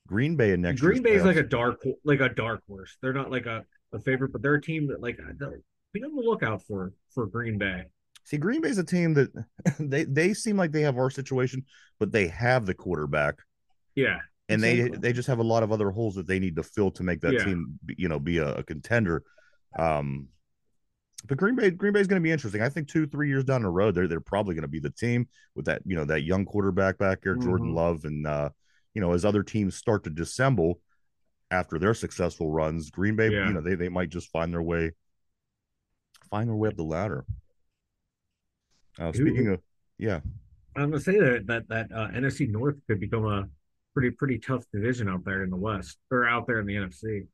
[0.07, 2.95] Green Bay and next Green Bay is like a dark like a dark horse.
[3.01, 5.17] They're not like a, a favorite, but they're a team that like
[5.91, 7.83] be on the lookout for for Green Bay.
[8.23, 9.29] See, Green Bay's a team that
[9.79, 11.65] they they seem like they have our situation,
[11.99, 13.36] but they have the quarterback.
[13.93, 14.19] Yeah.
[14.47, 14.89] And exactly.
[14.89, 17.03] they they just have a lot of other holes that they need to fill to
[17.03, 17.43] make that yeah.
[17.43, 19.23] team, you know, be a, a contender.
[19.77, 20.27] Um,
[21.27, 22.62] but Green Bay, Green Bay is going to be interesting.
[22.62, 24.89] I think two, three years down the road, they're they're probably going to be the
[24.89, 27.47] team with that you know that young quarterback back there, mm-hmm.
[27.47, 28.49] Jordan Love, and uh,
[28.93, 30.81] you know as other teams start to dissemble
[31.49, 33.47] after their successful runs, Green Bay, yeah.
[33.47, 34.91] you know they they might just find their way,
[36.29, 37.25] find their way up the ladder.
[38.99, 39.62] Uh, speaking of,
[39.97, 40.19] yeah,
[40.75, 43.47] I'm going to say that that that uh, NFC North could become a
[43.93, 47.27] pretty pretty tough division out there in the West or out there in the NFC.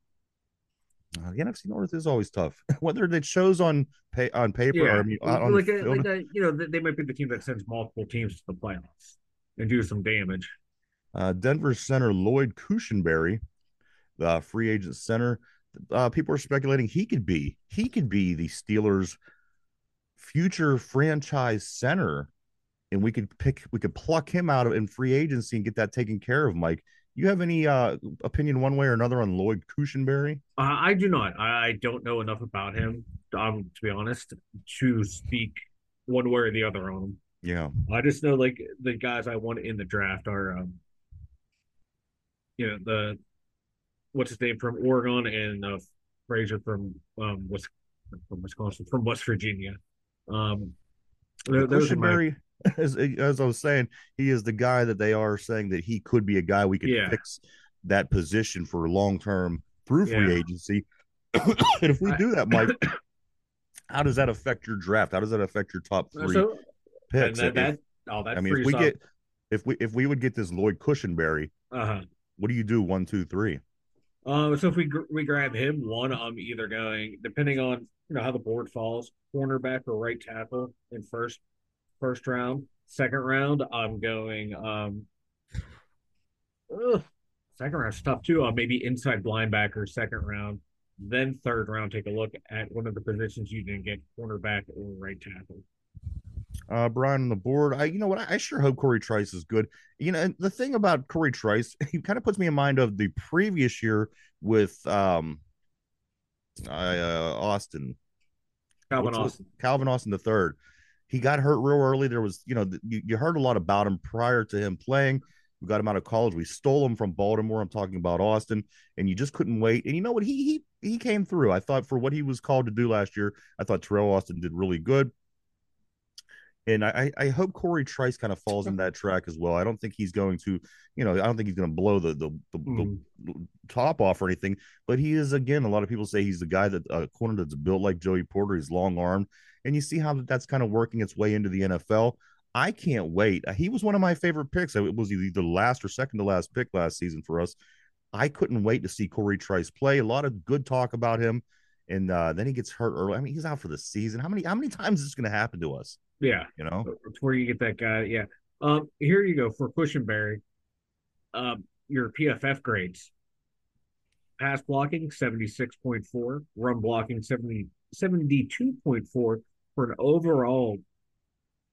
[1.18, 5.02] Uh, the NFC North is always tough, whether it shows on pay on paper yeah.
[5.20, 7.64] or on like, a, like a, you know they might be the team that sends
[7.66, 9.16] multiple teams to the playoffs
[9.58, 10.48] and do some damage.
[11.12, 13.40] Uh, Denver center Lloyd Cushenberry,
[14.18, 15.40] the free agent center,
[15.90, 19.16] uh, people are speculating he could be he could be the Steelers'
[20.16, 22.28] future franchise center,
[22.92, 25.74] and we could pick we could pluck him out of in free agency and get
[25.74, 26.84] that taken care of, Mike
[27.20, 30.40] you have any uh, opinion one way or another on Lloyd Cushenberry?
[30.58, 31.38] Uh, I do not.
[31.38, 33.04] I don't know enough about him,
[33.36, 34.32] um, to be honest,
[34.80, 35.52] to speak
[36.06, 37.16] one way or the other on him.
[37.42, 40.74] Yeah, I just know like the guys I want in the draft are, um,
[42.58, 43.18] you know, the
[44.12, 45.78] what's his name from Oregon and uh,
[46.26, 47.68] Frazier from um, West
[48.28, 49.74] from Wisconsin from West Virginia.
[50.28, 50.74] Um,
[51.46, 52.34] those are my
[52.76, 56.00] as as I was saying, he is the guy that they are saying that he
[56.00, 57.08] could be a guy we could yeah.
[57.08, 57.40] fix
[57.84, 60.38] that position for long term through free yeah.
[60.38, 60.84] agency.
[61.34, 62.68] and if we do that, Mike,
[63.88, 65.12] how does that affect your draft?
[65.12, 66.58] How does that affect your top three so,
[67.10, 67.38] picks?
[67.38, 67.78] That, that,
[68.10, 68.80] oh, that I mean, if we up.
[68.80, 68.98] get
[69.50, 72.02] if we if we would get this Lloyd Cushenberry, uh-huh.
[72.36, 72.82] what do you do?
[72.82, 73.60] One, two, three.
[74.26, 78.22] Um, so if we we grab him, one, I'm either going depending on you know
[78.22, 81.40] how the board falls, cornerback or right tackle in first
[82.00, 82.64] first round.
[82.86, 85.06] Second round, I'm going um
[86.72, 87.02] ugh,
[87.56, 88.44] second round's tough too.
[88.44, 90.60] Uh, maybe inside linebacker, second round.
[90.98, 94.62] Then third round, take a look at one of the positions you didn't get, cornerback
[94.68, 95.62] or right tackle.
[96.68, 97.74] Uh, Brian on the board.
[97.74, 98.18] I, you know what?
[98.18, 99.66] I, I sure hope Corey Trice is good.
[99.98, 102.96] You know, the thing about Corey Trice, he kind of puts me in mind of
[102.96, 104.10] the previous year
[104.42, 105.40] with um,
[106.68, 107.96] I, uh, Austin,
[108.90, 110.56] Calvin Austin, Calvin Austin the third
[111.10, 112.08] he got hurt real early.
[112.08, 115.20] There was, you know, you, you heard a lot about him prior to him playing.
[115.60, 116.34] We got him out of college.
[116.34, 117.60] We stole him from Baltimore.
[117.60, 118.64] I'm talking about Austin,
[118.96, 119.84] and you just couldn't wait.
[119.84, 120.24] And you know what?
[120.24, 121.52] He he he came through.
[121.52, 124.40] I thought for what he was called to do last year, I thought Terrell Austin
[124.40, 125.10] did really good.
[126.66, 129.54] And I, I hope Corey Trice kind of falls in that track as well.
[129.54, 130.60] I don't think he's going to,
[130.94, 132.98] you know, I don't think he's going to blow the the, the, mm.
[133.24, 133.34] the,
[133.68, 134.56] top off or anything.
[134.86, 135.64] But he is again.
[135.64, 138.24] A lot of people say he's the guy that uh, corner that's built like Joey
[138.24, 138.54] Porter.
[138.56, 139.26] He's long armed,
[139.64, 142.14] and you see how that's kind of working its way into the NFL.
[142.54, 143.44] I can't wait.
[143.54, 144.74] He was one of my favorite picks.
[144.74, 147.54] It was either the last or second to last pick last season for us.
[148.12, 149.98] I couldn't wait to see Corey Trice play.
[149.98, 151.42] A lot of good talk about him,
[151.88, 153.16] and uh, then he gets hurt early.
[153.16, 154.20] I mean, he's out for the season.
[154.20, 155.98] How many how many times is this going to happen to us?
[156.18, 158.02] Yeah, you know, before you get that guy.
[158.02, 158.24] Yeah.
[158.60, 158.90] Um.
[158.98, 160.40] Here you go for Cushenberry.
[161.34, 161.64] Um.
[161.88, 163.10] Your PFF grades.
[164.40, 166.42] Pass blocking seventy six point four.
[166.56, 169.40] Run blocking 70, 72.4 for
[169.76, 170.78] an overall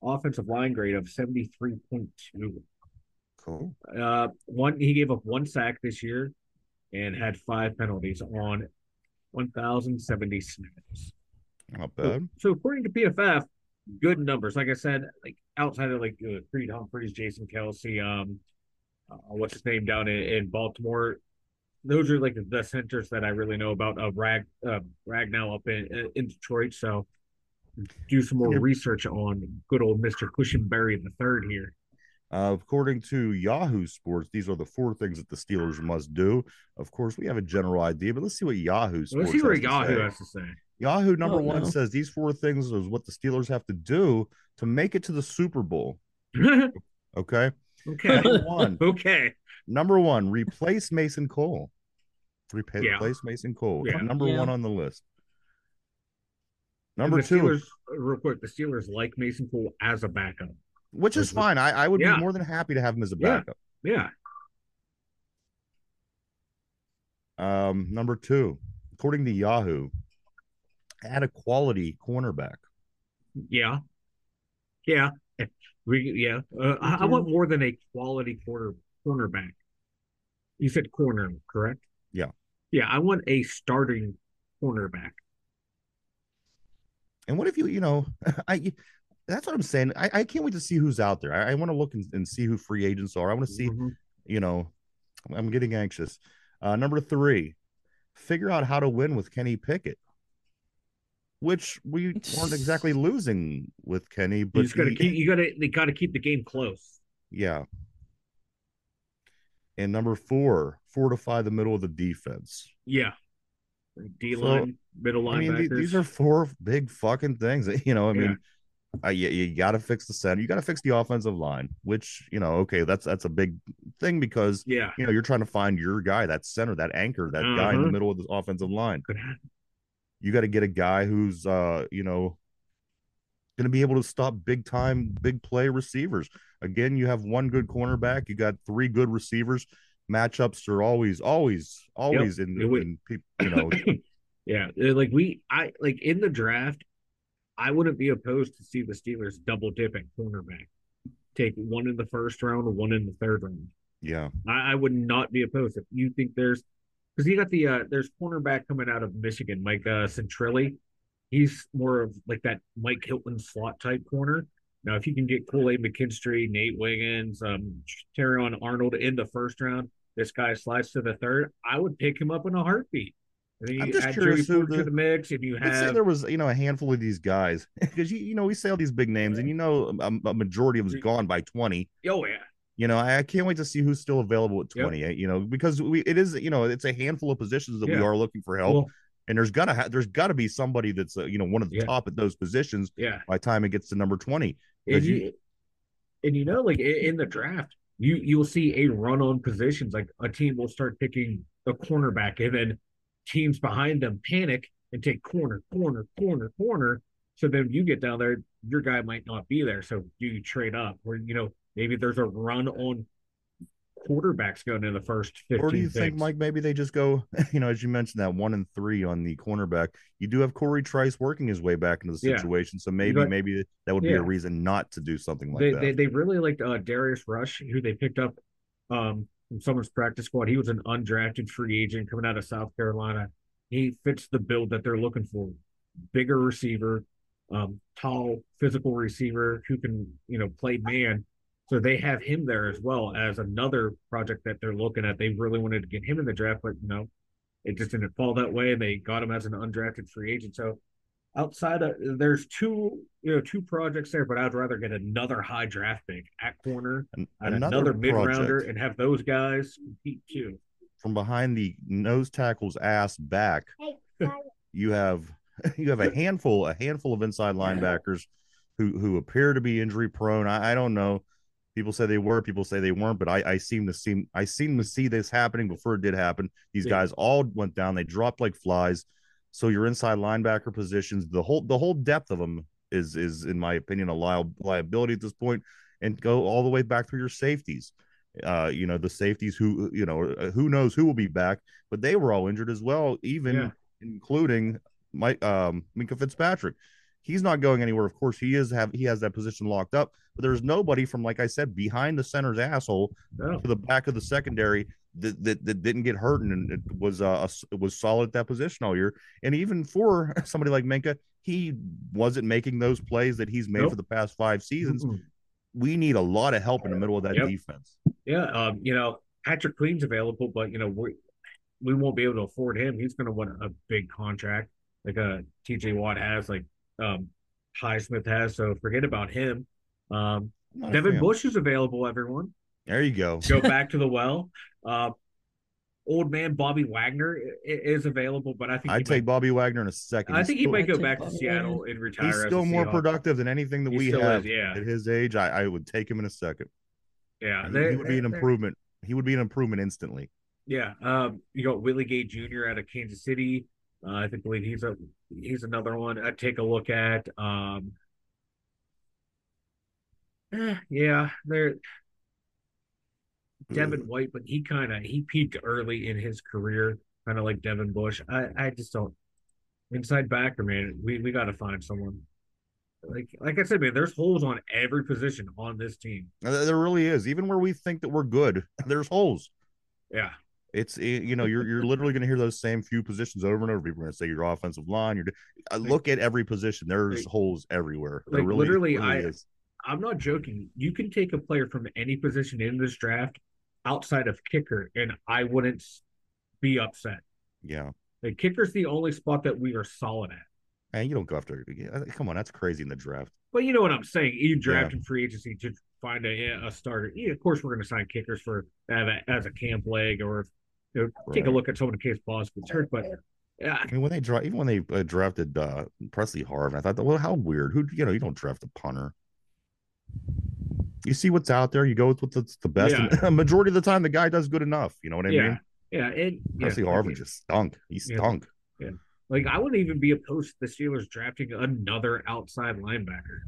[0.04, 2.62] offensive line grade of seventy three point two.
[3.44, 3.76] Cool.
[3.98, 6.32] Uh, one he gave up one sack this year,
[6.94, 8.68] and had five penalties on
[9.32, 11.14] one thousand seventy snaps.
[11.72, 12.30] Not bad.
[12.38, 13.44] So, so, according to PFF,
[14.02, 14.56] good numbers.
[14.56, 18.40] Like I said, like outside of like uh, Creed Humphreys, Jason Kelce, um,
[19.12, 21.20] uh, what's his name down in, in, Baltimore.
[21.88, 24.00] Those are like the centers that I really know about.
[24.00, 26.74] of Rag uh, Ragnow up in in Detroit.
[26.74, 27.08] So
[28.10, 31.74] do some more research on good old Mister Cushenberry the third here.
[32.30, 36.44] Uh, according to Yahoo Sports, these are the four things that the Steelers must do.
[36.76, 39.14] Of course, we have a general idea, but let's see what Yahoo Sports.
[39.14, 40.02] Let's see what Yahoo say.
[40.02, 40.42] has to say.
[40.80, 41.70] Yahoo number oh, one no.
[41.70, 44.28] says these four things is what the Steelers have to do
[44.58, 46.00] to make it to the Super Bowl.
[47.18, 47.52] okay.
[47.88, 48.22] Okay.
[48.22, 48.78] Number one.
[48.82, 49.34] okay.
[49.68, 51.72] Number one, replace Mason Cole.
[52.54, 53.16] Replace yeah.
[53.24, 53.84] Mason Cole.
[53.86, 53.98] Yeah.
[53.98, 54.40] Number yeah.
[54.40, 55.04] one on the list.
[56.96, 60.50] Number two, Steelers, real quick, the Steelers like Mason Cole as a backup
[60.92, 61.58] which is fine.
[61.58, 62.16] I, I would yeah.
[62.16, 63.58] be more than happy to have him as a backup.
[63.84, 64.10] Yeah.
[67.40, 67.70] yeah.
[67.70, 68.58] Um, number two,
[68.94, 69.90] according to Yahoo,
[71.04, 72.56] add a quality cornerback.
[73.50, 73.80] Yeah.
[74.86, 75.12] Yeah.
[75.86, 76.40] We yeah.
[76.60, 78.74] Uh, I, I, want more than a quality corner
[79.06, 79.52] cornerback.
[80.58, 81.80] You said corner, correct?
[82.12, 82.32] Yeah.
[82.72, 84.16] Yeah, I want a starting
[84.62, 85.12] cornerback.
[87.28, 88.06] And what if you, you know,
[88.48, 88.74] I
[89.28, 89.92] that's what I'm saying.
[89.96, 91.34] I, I can't wait to see who's out there.
[91.34, 93.30] I, I want to look and, and, see who free agents are.
[93.30, 93.90] I want to see, mm-hmm.
[94.26, 94.72] you know,
[95.34, 96.18] I'm getting anxious.
[96.62, 97.56] Uh, number three,
[98.16, 100.00] figure out how to win with Kenny Pickett,
[101.40, 105.92] which we weren't exactly losing with Kenny, but you gotta keep, you gotta they gotta
[105.92, 107.00] keep the game close.
[107.30, 107.64] Yeah.
[109.78, 112.72] And number four, fortify the middle of the defense.
[112.86, 113.12] Yeah.
[114.20, 115.56] D line, so, middle linebackers.
[115.56, 117.68] I mean, these are four big fucking things.
[117.86, 118.36] You know, I mean, yeah
[119.06, 120.42] uh, you, you got to fix the center.
[120.42, 123.56] You got to fix the offensive line, which you know, okay, that's that's a big
[124.00, 127.30] thing because yeah, you know, you're trying to find your guy, that center, that anchor,
[127.32, 127.56] that uh-huh.
[127.56, 127.92] guy in the uh-huh.
[127.92, 129.04] middle of the offensive line.
[130.20, 132.38] You got to get a guy who's uh, you know,
[133.58, 136.30] going to be able to stop big time, big play receivers.
[136.62, 139.68] Again, you have one good cornerback, you got three good receivers.
[140.12, 142.48] Matchups are always, always, always yep.
[142.48, 143.70] in, in, in you know.
[144.46, 146.84] yeah, like we, I like in the draft
[147.58, 150.68] I wouldn't be opposed to see the Steelers double dip at cornerback.
[151.36, 153.68] Take one in the first round, one in the third round.
[154.02, 154.30] Yeah.
[154.48, 156.62] I, I would not be opposed if you think there's
[157.16, 160.78] because you got the uh there's cornerback coming out of Michigan, Mike uh Sainristil.
[161.30, 164.46] He's more of like that Mike Hilton slot type corner.
[164.84, 167.82] Now, if you can get Kool-Aid McKinstry, Nate Wiggins, um,
[168.18, 172.22] Terrion Arnold in the first round, this guy slides to the third, I would pick
[172.22, 173.14] him up in a heartbeat.
[173.68, 175.32] I'm just curious the, to the mix.
[175.32, 178.20] If you have, say there was, you know, a handful of these guys because you,
[178.20, 180.90] you know, we say all these big names, and you know, a, a majority of
[180.90, 181.90] them's gone by twenty.
[182.08, 182.38] Oh yeah.
[182.76, 185.00] You know, I, I can't wait to see who's still available at twenty.
[185.00, 185.16] Yep.
[185.16, 187.96] You know, because we it is, you know, it's a handful of positions that yeah.
[187.96, 188.74] we are looking for help.
[188.74, 188.86] Well,
[189.28, 191.70] and there's gotta ha- there's got to be somebody that's uh, you know one of
[191.70, 191.86] the yeah.
[191.86, 192.92] top at those positions.
[192.96, 193.20] Yeah.
[193.28, 194.58] By time it gets to number twenty,
[194.88, 195.34] and you, you,
[196.24, 199.94] and you know, like in the draft, you you will see a run on positions.
[199.94, 202.78] Like a team will start picking a cornerback, and then
[203.28, 207.02] teams behind them panic and take corner, corner, corner, corner.
[207.36, 209.82] So then you get down there, your guy might not be there.
[209.82, 213.06] So do you trade up, or you know maybe there's a run on
[214.08, 215.96] quarterbacks going in the first 15 or do you picks.
[215.96, 219.04] think mike maybe they just go you know as you mentioned that one and three
[219.04, 219.90] on the cornerback
[220.20, 222.84] you do have corey trice working his way back into the situation yeah.
[222.84, 225.72] so maybe got, maybe that would be a reason not to do something like they,
[225.72, 228.34] that they, they really liked uh, darius rush who they picked up
[228.90, 230.48] um, from someone's practice squad.
[230.48, 233.28] He was an undrafted free agent coming out of South Carolina.
[233.70, 235.50] He fits the build that they're looking for.
[236.14, 237.04] Bigger receiver,
[237.52, 241.26] um, tall, physical receiver who can, you know, play man.
[241.70, 245.18] So they have him there as well as another project that they're looking at.
[245.18, 247.10] They really wanted to get him in the draft, but you know,
[247.66, 248.72] it just didn't fall that way.
[248.72, 250.56] And they got him as an undrafted free agent.
[250.56, 250.80] So
[251.36, 255.66] outside of there's two you know two projects there, but I'd rather get another high
[255.66, 260.58] draft pick at corner and another, another mid rounder and have those guys compete too.
[260.98, 263.66] From behind the nose tackle's ass back,
[264.74, 265.30] you have
[265.78, 268.26] you have a handful a handful of inside linebackers
[268.78, 270.48] who who appear to be injury prone.
[270.48, 271.24] I, I don't know.
[271.78, 274.46] People say they were, people say they weren't, but I, I seem to seem I
[274.46, 276.50] seem to see this happening before it did happen.
[276.74, 276.90] These yeah.
[276.90, 279.06] guys all went down, they dropped like flies.
[279.52, 283.60] So your inside linebacker positions, the whole the whole depth of them is is in
[283.60, 285.62] my opinion a li- liability at this point,
[286.02, 287.92] and go all the way back through your safeties.
[288.44, 291.60] Uh, you know the safeties who you know uh, who knows who will be back,
[291.92, 293.70] but they were all injured as well, even yeah.
[294.02, 294.80] including
[295.14, 296.74] Mike um Minkah Fitzpatrick.
[297.28, 298.06] He's not going anywhere.
[298.06, 301.24] Of course, he is have he has that position locked up, but there's nobody from
[301.24, 303.60] like I said behind the center's asshole no.
[303.60, 304.88] to the back of the secondary
[305.20, 308.48] that, that, that didn't get hurt and it was uh it was solid at that
[308.48, 309.14] position all year.
[309.44, 311.74] And even for somebody like Minkah, he
[312.14, 313.90] wasn't making those plays that he's made nope.
[313.90, 315.04] for the past five seasons.
[315.04, 315.18] Mm-hmm.
[315.74, 317.50] We need a lot of help in the middle of that yep.
[317.50, 317.98] defense.
[318.26, 321.16] Yeah, um, you know, Patrick Queen's available, but you know we
[321.82, 322.98] we won't be able to afford him.
[322.98, 324.70] He's going to want a big contract
[325.08, 326.66] like a uh, TJ Watt has, like
[327.00, 327.28] um,
[327.82, 328.56] Highsmith has.
[328.56, 329.66] So forget about him.
[330.12, 330.52] Um,
[330.92, 332.08] Devin Bush is available.
[332.08, 332.54] Everyone.
[332.86, 333.40] There you go.
[333.48, 334.50] Go back to the well.
[334.86, 335.12] Uh,
[336.08, 339.88] old man Bobby Wagner is available, but I think I'd take might, Bobby Wagner in
[339.88, 340.36] a second.
[340.36, 342.28] I think he might go back to Seattle and retire.
[342.28, 344.46] He's still more productive than anything that he we have.
[344.46, 344.74] Is, yeah.
[344.76, 346.70] At his age, I, I, would take him in a second.
[347.42, 348.78] Yeah, they, he would be an improvement.
[349.06, 350.30] He would be an improvement instantly.
[350.66, 350.94] Yeah.
[351.04, 352.68] Um, you got Willie Gay Jr.
[352.70, 353.66] out of Kansas City.
[354.06, 354.96] Uh, I think believe he's a
[355.30, 357.28] he's another one I'd take a look at.
[357.38, 357.94] Um,
[360.54, 361.76] eh, yeah, there.
[363.72, 367.62] Devin White, but he kind of he peaked early in his career, kind of like
[367.62, 368.22] Devin Bush.
[368.30, 369.14] I I just don't
[369.92, 371.00] inside backer man.
[371.04, 372.22] We we got to find someone.
[373.04, 376.28] Like like I said, man, there's holes on every position on this team.
[376.42, 377.28] There really is.
[377.28, 379.50] Even where we think that we're good, there's holes.
[380.12, 380.32] Yeah.
[380.74, 383.56] It's eh, you know you're you're literally going to hear those same few positions over
[383.56, 383.82] and over.
[383.82, 385.16] People are going to say your offensive line.
[385.16, 385.26] You're
[385.72, 386.88] I look at every position.
[386.88, 388.24] There's like, holes everywhere.
[388.28, 389.46] Like really, literally, really I is.
[389.86, 390.70] I'm not joking.
[390.76, 393.40] You can take a player from any position in this draft
[393.86, 395.84] outside of kicker, and I wouldn't
[396.60, 397.20] be upset.
[397.64, 397.92] Yeah,
[398.22, 400.38] the kicker's the only spot that we are solid at.
[400.94, 401.66] And you don't go after.
[402.12, 403.32] Come on, that's crazy in the draft.
[403.52, 404.38] But you know what I'm saying.
[404.38, 404.98] You draft yeah.
[404.98, 407.12] in free agency to find a, a starter.
[407.14, 410.46] Yeah, of course, we're going to sign kickers for as a camp leg or
[410.94, 411.36] you know, right.
[411.36, 412.90] take a look at someone in case Boss gets hurt.
[412.92, 413.06] But
[413.60, 416.94] yeah, I mean, when they draft, even when they uh, drafted uh, Pressley Harvin, I
[416.94, 417.74] thought, well, how weird.
[417.74, 419.14] Who you know, you don't draft a punter.
[421.06, 421.86] You see what's out there.
[421.86, 422.96] You go with what's the best.
[422.96, 423.08] Yeah.
[423.24, 424.96] And majority of the time, the guy does good enough.
[425.04, 425.42] You know what I yeah.
[425.42, 425.60] mean?
[425.92, 426.08] Yeah.
[426.10, 427.78] And Pressley yeah, Harvin just stunk.
[427.90, 428.46] He stunk.
[428.80, 428.90] Yeah.
[429.30, 433.42] Like I wouldn't even be opposed to the Steelers drafting another outside linebacker.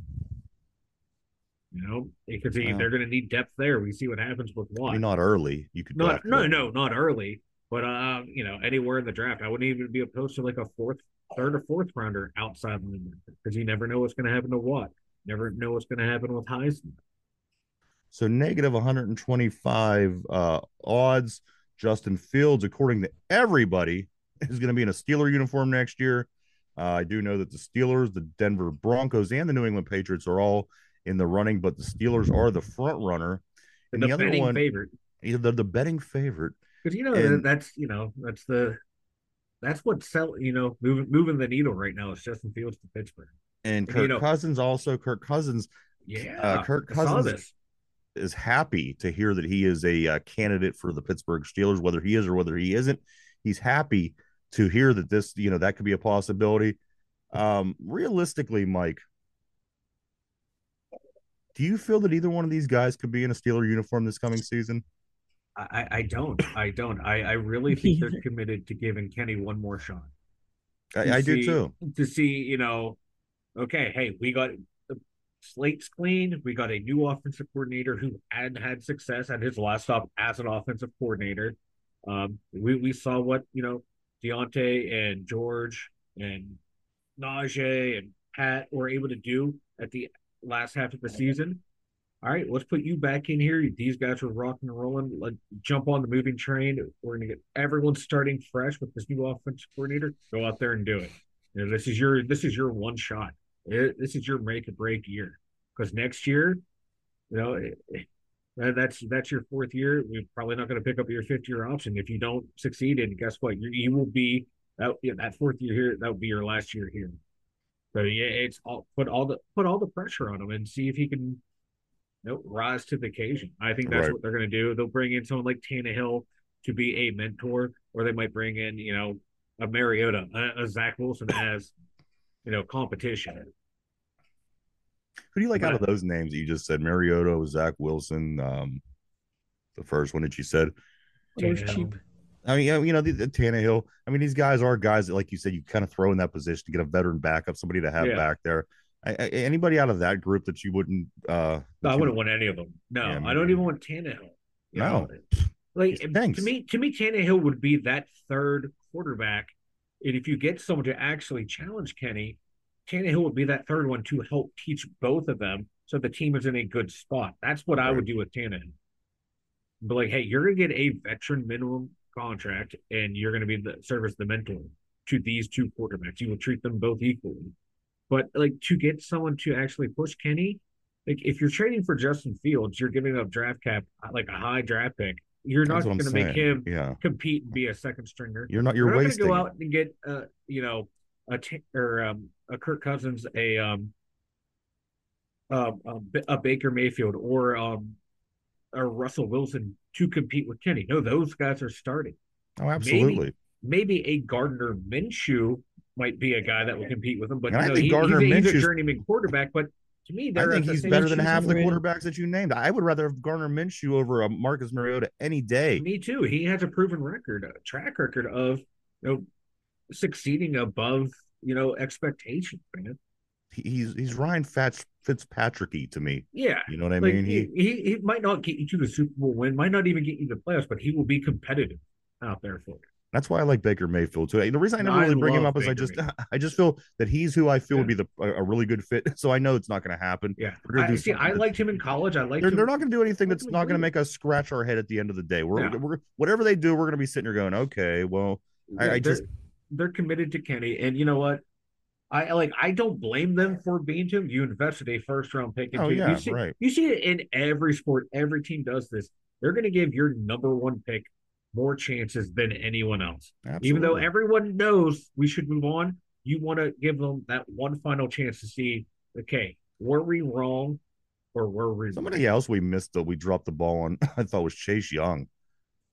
[1.72, 3.80] You know, because uh, they're going to need depth there.
[3.80, 4.90] We see what happens with Watt.
[4.90, 5.70] I mean, not early.
[5.72, 6.22] You could not.
[6.26, 7.42] No, no, not early.
[7.70, 10.58] But uh, you know, anywhere in the draft, I wouldn't even be opposed to like
[10.58, 10.98] a fourth,
[11.36, 14.58] third, or fourth rounder outside linebacker because you never know what's going to happen to
[14.58, 14.90] Watt.
[15.26, 16.98] Never know what's going to happen with Highsmith.
[18.10, 21.42] So negative 125 uh, odds.
[21.78, 24.08] Justin Fields, according to everybody,
[24.42, 26.28] is going to be in a Steeler uniform next year.
[26.78, 30.28] Uh, I do know that the Steelers, the Denver Broncos, and the New England Patriots
[30.28, 30.68] are all
[31.06, 33.42] in the running, but the Steelers are the front runner.
[33.92, 34.90] And the, the other one, favorite.
[35.22, 36.54] They're the betting favorite.
[36.84, 38.78] Because you know and, that's you know that's the
[39.62, 42.88] that's what sell you know moving moving the needle right now is Justin Fields to
[42.96, 43.28] Pittsburgh.
[43.64, 45.68] And Kirk you know, Cousins also Kirk Cousins.
[46.06, 47.54] Yeah, uh, Kirk Cousins
[48.16, 52.02] is happy to hear that he is a uh, candidate for the Pittsburgh Steelers, whether
[52.02, 53.00] he is or whether he isn't.
[53.44, 54.14] He's happy
[54.54, 56.78] to hear that this, you know, that could be a possibility.
[57.34, 59.00] Um, realistically, Mike,
[61.60, 64.06] do you feel that either one of these guys could be in a Steeler uniform
[64.06, 64.82] this coming season?
[65.58, 66.42] I, I don't.
[66.56, 67.02] I don't.
[67.02, 70.06] I, I really think they're committed to giving Kenny one more shot.
[70.96, 71.74] I, I see, do too.
[71.98, 72.98] To see, you know,
[73.58, 74.52] okay, hey, we got
[74.88, 75.02] the
[75.42, 76.42] slate's clean.
[76.46, 80.40] We got a new offensive coordinator who had had success at his last stop as
[80.40, 81.58] an offensive coordinator.
[82.08, 83.84] Um, we, we saw what, you know,
[84.24, 86.56] Diontae and George and
[87.22, 90.10] Najee and Pat were able to do at the
[90.44, 91.62] last half of the season.
[92.22, 93.68] All right, let's put you back in here.
[93.78, 95.18] These guys are rocking and rolling.
[95.22, 96.78] Let jump on the moving train.
[97.02, 100.14] We're gonna get everyone starting fresh with this new offensive coordinator.
[100.34, 101.12] Go out there and do it.
[101.54, 103.32] You know, this is your this is your one shot.
[103.66, 105.40] It, this is your make or break year.
[105.76, 106.58] Because next year,
[107.30, 108.08] you know, it,
[108.58, 110.04] that's that's your fourth year.
[110.10, 113.00] You're probably not going to pick up your fifth year option if you don't succeed.
[113.00, 113.58] And guess what?
[113.58, 115.98] You, you will be that that fourth year here.
[116.00, 117.12] That will be your last year here.
[117.94, 120.90] So yeah, it's all put all the put all the pressure on him and see
[120.90, 121.42] if he can
[122.24, 123.52] you know, rise to the occasion.
[123.62, 124.14] I think that's right.
[124.14, 124.76] what they're going to do.
[124.76, 126.26] They'll bring in someone like Tannehill
[126.66, 129.20] to be a mentor, or they might bring in you know
[129.60, 131.72] a Mariota, a, a Zach Wilson as
[132.46, 133.52] you know competition.
[135.34, 136.82] Who do you like but, out of those names that you just said?
[136.82, 138.82] Mariota, Zach Wilson, um,
[139.78, 140.70] the first one that you said.
[141.40, 141.96] cheap.
[142.46, 143.84] I mean, you know, the, the Tannehill.
[144.08, 146.18] I mean, these guys are guys that, like you said, you kind of throw in
[146.20, 148.16] that position to get a veteran backup, somebody to have yeah.
[148.16, 148.66] back there.
[149.06, 151.08] I, I, anybody out of that group that you wouldn't?
[151.28, 152.74] uh no, I wouldn't want any of them.
[152.92, 154.30] No, yeah, I don't even want Tannehill.
[154.74, 155.08] No, know?
[155.76, 156.40] like Thanks.
[156.40, 159.48] to me, to me, Tannehill would be that third quarterback,
[160.04, 162.38] and if you get someone to actually challenge Kenny,
[162.90, 166.36] Tannehill would be that third one to help teach both of them, so the team
[166.36, 167.36] is in a good spot.
[167.42, 167.88] That's what right.
[167.88, 168.74] I would do with Tannehill.
[169.82, 173.78] But like, hey, you're gonna get a veteran minimum contract, and you're gonna be the
[173.82, 174.62] service the mentor
[175.08, 176.22] to these two quarterbacks.
[176.22, 177.54] You will treat them both equally.
[178.10, 180.60] But like to get someone to actually push Kenny,
[181.08, 184.62] like if you're trading for Justin Fields, you're giving up draft cap like a high
[184.62, 185.18] draft pick.
[185.44, 186.96] You're not going to make him yeah.
[187.02, 188.46] compete and be a second stringer.
[188.50, 188.76] You're not.
[188.76, 189.28] You're, you're not wasting.
[189.28, 190.90] Go out and get uh, you know
[191.30, 193.94] a t- or um, a Kirk Cousins, a um,
[195.52, 197.96] uh, a, a Baker Mayfield, or um,
[198.74, 200.86] a Russell Wilson to compete with Kenny.
[200.88, 202.16] No, those guys are starting.
[202.62, 203.34] Oh, absolutely.
[203.64, 205.62] Maybe, maybe a Gardner Minshew
[205.98, 207.40] might be a guy that will compete with him.
[207.40, 209.52] But and I think he, Gardner he's, he's a journeyman quarterback.
[209.54, 209.68] But
[210.08, 212.52] to me, I think he's better than half the quarterbacks that you named.
[212.54, 215.80] I would rather have Gardner Minshew over a uh, Marcus Mariota any day.
[215.80, 216.24] Me too.
[216.24, 219.24] He has a proven record, a track record of you know
[219.92, 221.12] succeeding above
[221.42, 222.98] you know expectations, man.
[223.52, 226.26] He's he's Ryan Fats Fitzpatricky to me.
[226.32, 227.26] Yeah, you know what I like, mean.
[227.26, 230.04] He, he he might not get you to the Super Bowl win, might not even
[230.04, 231.80] get you the playoffs, but he will be competitive
[232.22, 232.82] out there for you.
[233.12, 234.52] That's why I like Baker Mayfield too.
[234.52, 236.16] The reason I never no, really I bring him up Baker is I just Mayfield.
[236.32, 237.82] I just feel that he's who I feel yeah.
[237.82, 239.08] would be the a, really good fit.
[239.20, 240.36] So I know it's not going to happen.
[240.38, 241.12] Yeah, I, see.
[241.12, 242.16] I liked him in college.
[242.16, 242.42] I like.
[242.42, 244.64] They're, they're, not going to do anything that's not going to make us scratch our
[244.64, 245.44] head at the end of the day.
[245.44, 248.40] We're, we're whatever they do, we're going to be sitting here going, okay, well,
[248.70, 249.24] yeah, I, I just
[249.72, 251.40] they're committed to Kenny, and you know what?
[252.12, 252.52] I like.
[252.60, 254.30] I don't blame them for being to him.
[254.30, 255.86] You invested a first round pick into.
[255.86, 256.56] Oh, yeah, you see, right.
[256.60, 258.08] You see it in every sport.
[258.14, 259.10] Every team does this.
[259.42, 261.04] They're going to give your number one pick
[261.54, 263.32] more chances than anyone else.
[263.46, 263.70] Absolutely.
[263.70, 267.80] Even though everyone knows we should move on, you want to give them that one
[267.80, 268.86] final chance to see,
[269.20, 270.80] okay, were we wrong
[271.34, 273.04] or were we somebody else we missed though?
[273.04, 273.98] We dropped the ball on.
[274.18, 275.28] I thought was Chase Young.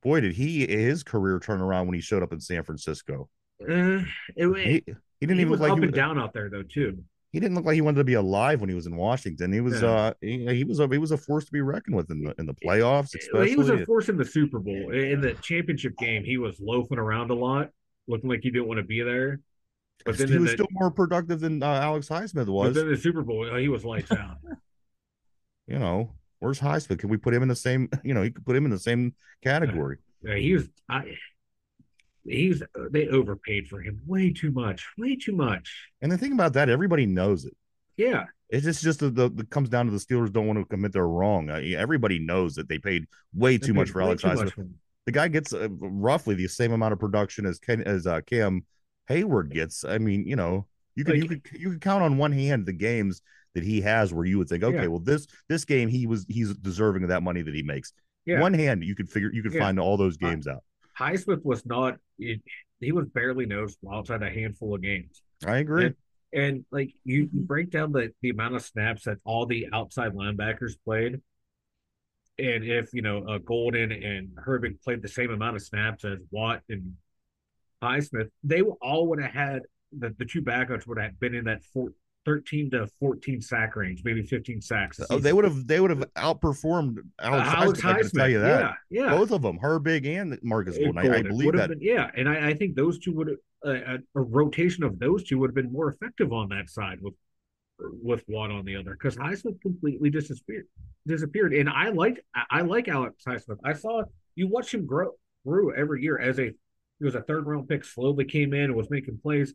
[0.03, 3.29] Boy, did he his career turn around when he showed up in San Francisco.
[3.61, 4.01] Uh,
[4.37, 6.63] it, he, he didn't he even was like up he and down out there though
[6.63, 7.03] too
[7.33, 9.53] he didn't look like he wanted to be alive when he was in Washington.
[9.53, 9.89] He was yeah.
[9.89, 12.35] uh he, he, was a he was a force to be reckoned with in the
[12.39, 13.51] in the playoffs, especially.
[13.51, 14.91] He was a force in the Super Bowl.
[14.91, 17.69] In the championship game, he was loafing around a lot,
[18.09, 19.41] looking like he didn't want to be there.
[20.07, 22.69] But then he was the, still more productive than uh, Alex Highsmith was.
[22.69, 24.39] But then the Super Bowl, he was lights out.
[25.67, 27.01] you know, where's Highsmith?
[27.01, 27.89] Can we put him in the same?
[28.05, 29.99] You know, you could put him in the same category.
[30.23, 30.69] Yeah, he was.
[30.89, 31.05] I
[32.29, 35.91] he's they overpaid for him way too much, way too much.
[36.03, 37.57] And the thing about that, everybody knows it.
[37.97, 40.65] Yeah, it's just just the, the, the comes down to the Steelers don't want to
[40.65, 41.51] commit their wrong.
[41.51, 44.71] Uh, everybody knows that they paid way too much for Alex Highsmith.
[45.07, 48.65] The guy gets uh, roughly the same amount of production as Ken, as uh, Cam
[49.09, 49.85] Heyward gets.
[49.85, 52.67] I mean, you know, you could like, you could you could count on one hand
[52.67, 53.23] the games
[53.55, 54.87] that he has where you would think, okay, yeah.
[54.87, 57.93] well this this game he was he's deserving of that money that he makes.
[58.25, 58.41] Yeah.
[58.41, 59.61] One hand you could figure you could yeah.
[59.61, 60.63] find all those games out.
[60.99, 62.41] Highsmith was not it,
[62.81, 65.23] he was barely noticeable outside a handful of games.
[65.47, 65.87] I agree.
[65.87, 65.95] And,
[66.33, 70.13] and like you, you break down the, the amount of snaps that all the outside
[70.13, 71.21] linebackers played,
[72.39, 76.19] and if you know uh, Golden and Herbig played the same amount of snaps as
[76.31, 76.95] Watt and
[77.83, 79.63] Highsmith, they all would have had
[79.97, 81.91] the, the two backups would have been in that four,
[82.27, 85.01] 13 to 14 sack range, maybe 15 sacks.
[85.09, 87.95] Oh, they would have they would have outperformed Alex, uh, Alex Highsmith.
[87.95, 88.77] I can tell you that.
[88.91, 89.11] Yeah, yeah.
[89.17, 90.99] Both of them, Herbig and Marcus Golden.
[90.99, 91.71] I, I, believe that.
[91.71, 93.31] Been, yeah, and I, I, think those two would
[93.65, 96.99] uh, a, a, rotation of those two would have been more effective on that side
[97.01, 97.15] with
[97.79, 100.67] with Watt on the other because Highsmith completely disappeared
[101.07, 101.55] disappeared.
[101.55, 103.59] And I like I like Alex Highsmith.
[103.65, 104.03] I saw
[104.35, 105.13] you watch him grow
[105.47, 106.53] grew every year as a
[106.99, 109.55] he was a third round pick, slowly came in and was making plays.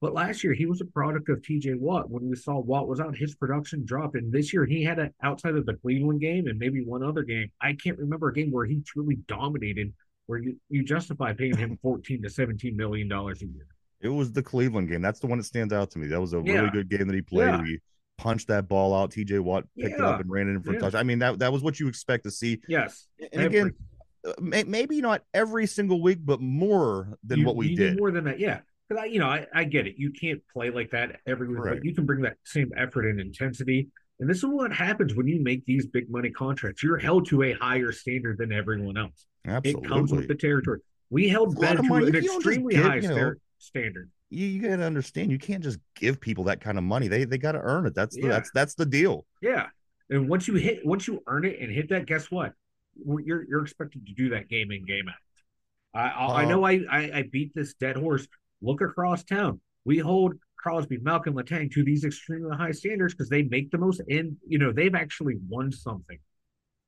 [0.00, 2.10] But last year he was a product of TJ Watt.
[2.10, 4.14] When we saw Watt was out, his production dropped.
[4.14, 7.22] And this year he had a outside of the Cleveland game and maybe one other
[7.22, 7.50] game.
[7.60, 9.94] I can't remember a game where he truly dominated,
[10.26, 13.66] where you, you justify paying him 14 to 17 million dollars a year.
[14.00, 15.00] It was the Cleveland game.
[15.00, 16.08] That's the one that stands out to me.
[16.08, 16.52] That was a yeah.
[16.52, 17.46] really good game that he played.
[17.46, 17.64] Yeah.
[17.64, 17.78] He
[18.18, 19.10] punched that ball out.
[19.10, 19.94] TJ Watt picked yeah.
[19.94, 20.94] it up and ran it in for a touch.
[20.94, 22.60] I mean, that that was what you expect to see.
[22.68, 23.06] Yes.
[23.32, 23.58] And every.
[23.60, 23.74] again,
[24.26, 27.98] uh, maybe not every single week, but more than you, what we did.
[27.98, 28.60] More than that, yeah.
[28.88, 29.94] Because I, you know, I, I get it.
[29.96, 31.74] You can't play like that every week, right.
[31.74, 33.88] but you can bring that same effort and intensity.
[34.20, 36.82] And this is what happens when you make these big money contracts.
[36.82, 39.26] You're held to a higher standard than everyone else.
[39.46, 39.86] Absolutely.
[39.86, 40.80] It comes with the territory.
[41.10, 44.10] We held Ben to an extremely give, high you know, standard.
[44.30, 47.08] You, you got to understand, you can't just give people that kind of money.
[47.08, 47.94] They they got to earn it.
[47.94, 48.28] That's the, yeah.
[48.28, 49.24] that's that's the deal.
[49.40, 49.66] Yeah,
[50.10, 52.52] and once you hit, once you earn it and hit that, guess what?
[52.96, 55.14] You're you're expected to do that game in game out.
[55.94, 58.26] I I, uh, I know I, I I beat this dead horse.
[58.62, 59.60] Look across town.
[59.84, 64.00] We hold Crosby, Malkin, Letang to these extremely high standards because they make the most,
[64.08, 66.18] and you know they've actually won something.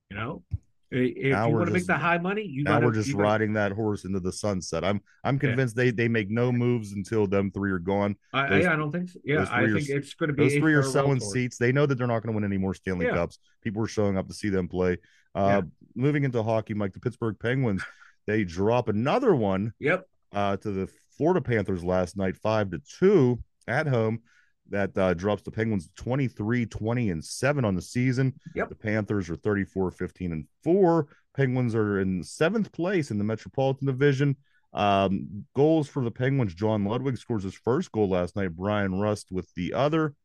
[0.09, 0.43] You know,
[0.91, 3.53] if now you want to make the high money, you now gotta, we're just riding
[3.53, 3.69] gotta...
[3.69, 4.83] that horse into the sunset.
[4.83, 5.85] I'm I'm convinced yeah.
[5.85, 8.15] they they make no moves until them three are gone.
[8.33, 9.19] I, those, I don't think so.
[9.23, 11.57] Yeah, I think it's going to be those three are selling seats.
[11.57, 13.13] They know that they're not going to win any more Stanley yeah.
[13.13, 13.39] Cups.
[13.61, 14.97] People are showing up to see them play.
[15.35, 15.61] Uh, yeah.
[15.95, 17.83] Moving into hockey, Mike, the Pittsburgh Penguins,
[18.25, 19.73] they drop another one.
[19.79, 20.05] Yep.
[20.31, 20.89] Uh, to the
[21.19, 24.21] Florida Panthers last night, five to two at home
[24.69, 28.33] that uh, drops the Penguins 23, 20, and 7 on the season.
[28.55, 28.69] Yep.
[28.69, 31.07] The Panthers are 34, 15, and 4.
[31.35, 34.37] Penguins are in seventh place in the Metropolitan Division.
[34.71, 36.53] Um, goals for the Penguins.
[36.53, 38.55] John Ludwig scores his first goal last night.
[38.55, 40.15] Bryan Rust with the other.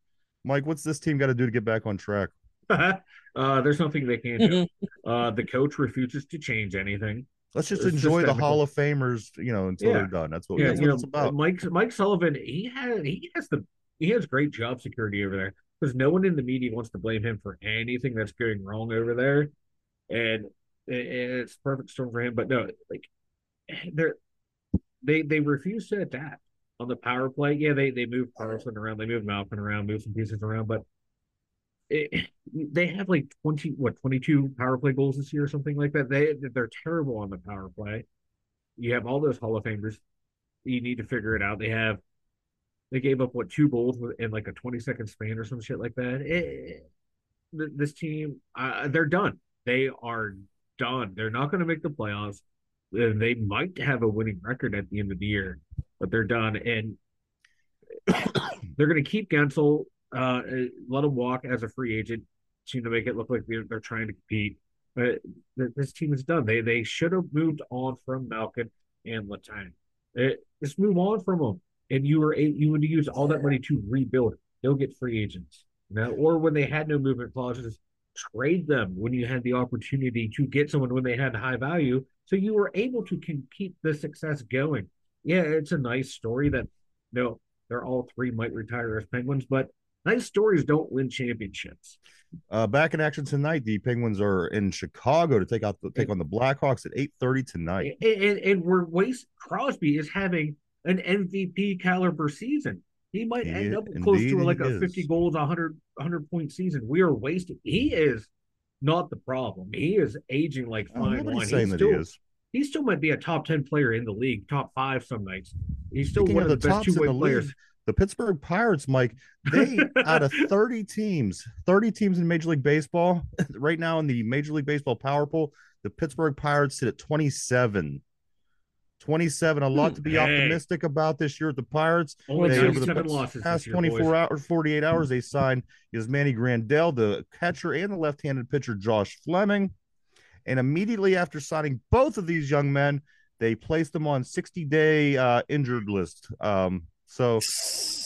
[0.45, 2.29] Mike, what's this team got to do to get back on track?
[2.71, 2.93] uh,
[3.35, 4.67] there's nothing they can do.
[5.11, 7.27] uh, the coach refuses to change anything.
[7.55, 9.95] Let's just it's enjoy just the Hall of Famers, you know, until yeah.
[9.95, 10.31] they're done.
[10.31, 11.35] That's what, yeah, that's what know, it's about.
[11.35, 13.65] Mike Mike Sullivan, he has he has the
[14.01, 16.99] he has great job security over there because no one in the media wants to
[16.99, 19.51] blame him for anything that's going wrong over there,
[20.11, 20.47] and
[20.89, 22.35] it's perfect storm for him.
[22.35, 23.09] But no, like
[23.93, 24.17] they're
[25.05, 26.41] they they refuse to adapt
[26.81, 27.53] on the power play.
[27.53, 30.83] Yeah, they they move Karlsson around, they move Malkin around, move some pieces around, but
[31.95, 35.77] it, they have like twenty what twenty two power play goals this year or something
[35.77, 36.09] like that.
[36.09, 38.05] They they're terrible on the power play.
[38.77, 39.97] You have all those Hall of Famers.
[40.65, 41.59] You need to figure it out.
[41.59, 41.99] They have
[42.91, 45.79] they gave up what two goals in like a 20 second span or some shit
[45.79, 46.21] like that.
[46.21, 46.91] It,
[47.53, 49.41] this team, uh, they're done.
[49.67, 50.35] They are
[50.79, 51.13] done.
[51.15, 52.41] They're not going to make the playoffs.
[52.93, 55.59] They might have a winning record at the end of the year,
[55.99, 56.57] but they're done.
[56.57, 56.97] And
[58.77, 60.43] they're going to keep Guentzel, uh,
[60.89, 62.23] let him walk as a free agent,
[62.65, 64.59] seem to make it look like they're, they're trying to compete.
[64.95, 65.21] But
[65.57, 66.47] this team is done.
[66.47, 68.71] They they should have moved on from Malkin
[69.05, 69.73] and Letang.
[70.63, 71.61] Just move on from them
[71.91, 74.35] and you were you would use all that money to rebuild.
[74.63, 77.79] They'll get free agents now, or when they had no movement clauses,
[78.17, 82.05] trade them when you had the opportunity to get someone when they had high value,
[82.25, 83.21] so you were able to
[83.57, 84.89] keep the success going.
[85.25, 86.67] Yeah, it's a nice story that
[87.13, 89.69] you no, know, they're all three might retire as Penguins, but
[90.05, 91.99] nice stories don't win championships.
[92.51, 96.11] Uh, back in action tonight, the Penguins are in Chicago to take out the take
[96.11, 97.97] on the Blackhawks at eight thirty tonight.
[98.03, 102.83] And, and, and we're waste Crosby is having an MVP caliber season.
[103.13, 106.83] He might end up close to like a 50 goals, 100, 100 point season.
[106.85, 107.61] We are wasting.
[107.63, 108.27] He is
[108.83, 109.71] not the problem.
[109.73, 111.47] He is aging like fine wine.
[111.47, 112.19] Saying that still, he is.
[112.53, 115.55] He still might be a top 10 player in the league, top five some nights.
[115.93, 117.47] He's still Speaking one of the, the best two way players.
[117.47, 117.55] League,
[117.87, 119.15] the Pittsburgh Pirates, Mike,
[119.53, 124.23] they out of 30 teams, 30 teams in Major League Baseball, right now in the
[124.23, 128.01] Major League Baseball power Pool, the Pittsburgh Pirates sit at 27.
[129.01, 129.63] 27.
[129.63, 130.19] A lot to be hey.
[130.19, 132.17] optimistic about this year at the Pirates.
[132.29, 134.09] Only they, over the losses past 24 boys.
[134.09, 135.63] hours, 48 hours, they signed
[135.95, 139.73] Yasmani Grandal, the catcher, and the left-handed pitcher Josh Fleming.
[140.47, 143.03] And immediately after signing both of these young men,
[143.41, 146.29] they placed them on 60-day uh, injured list.
[146.41, 147.41] Um, so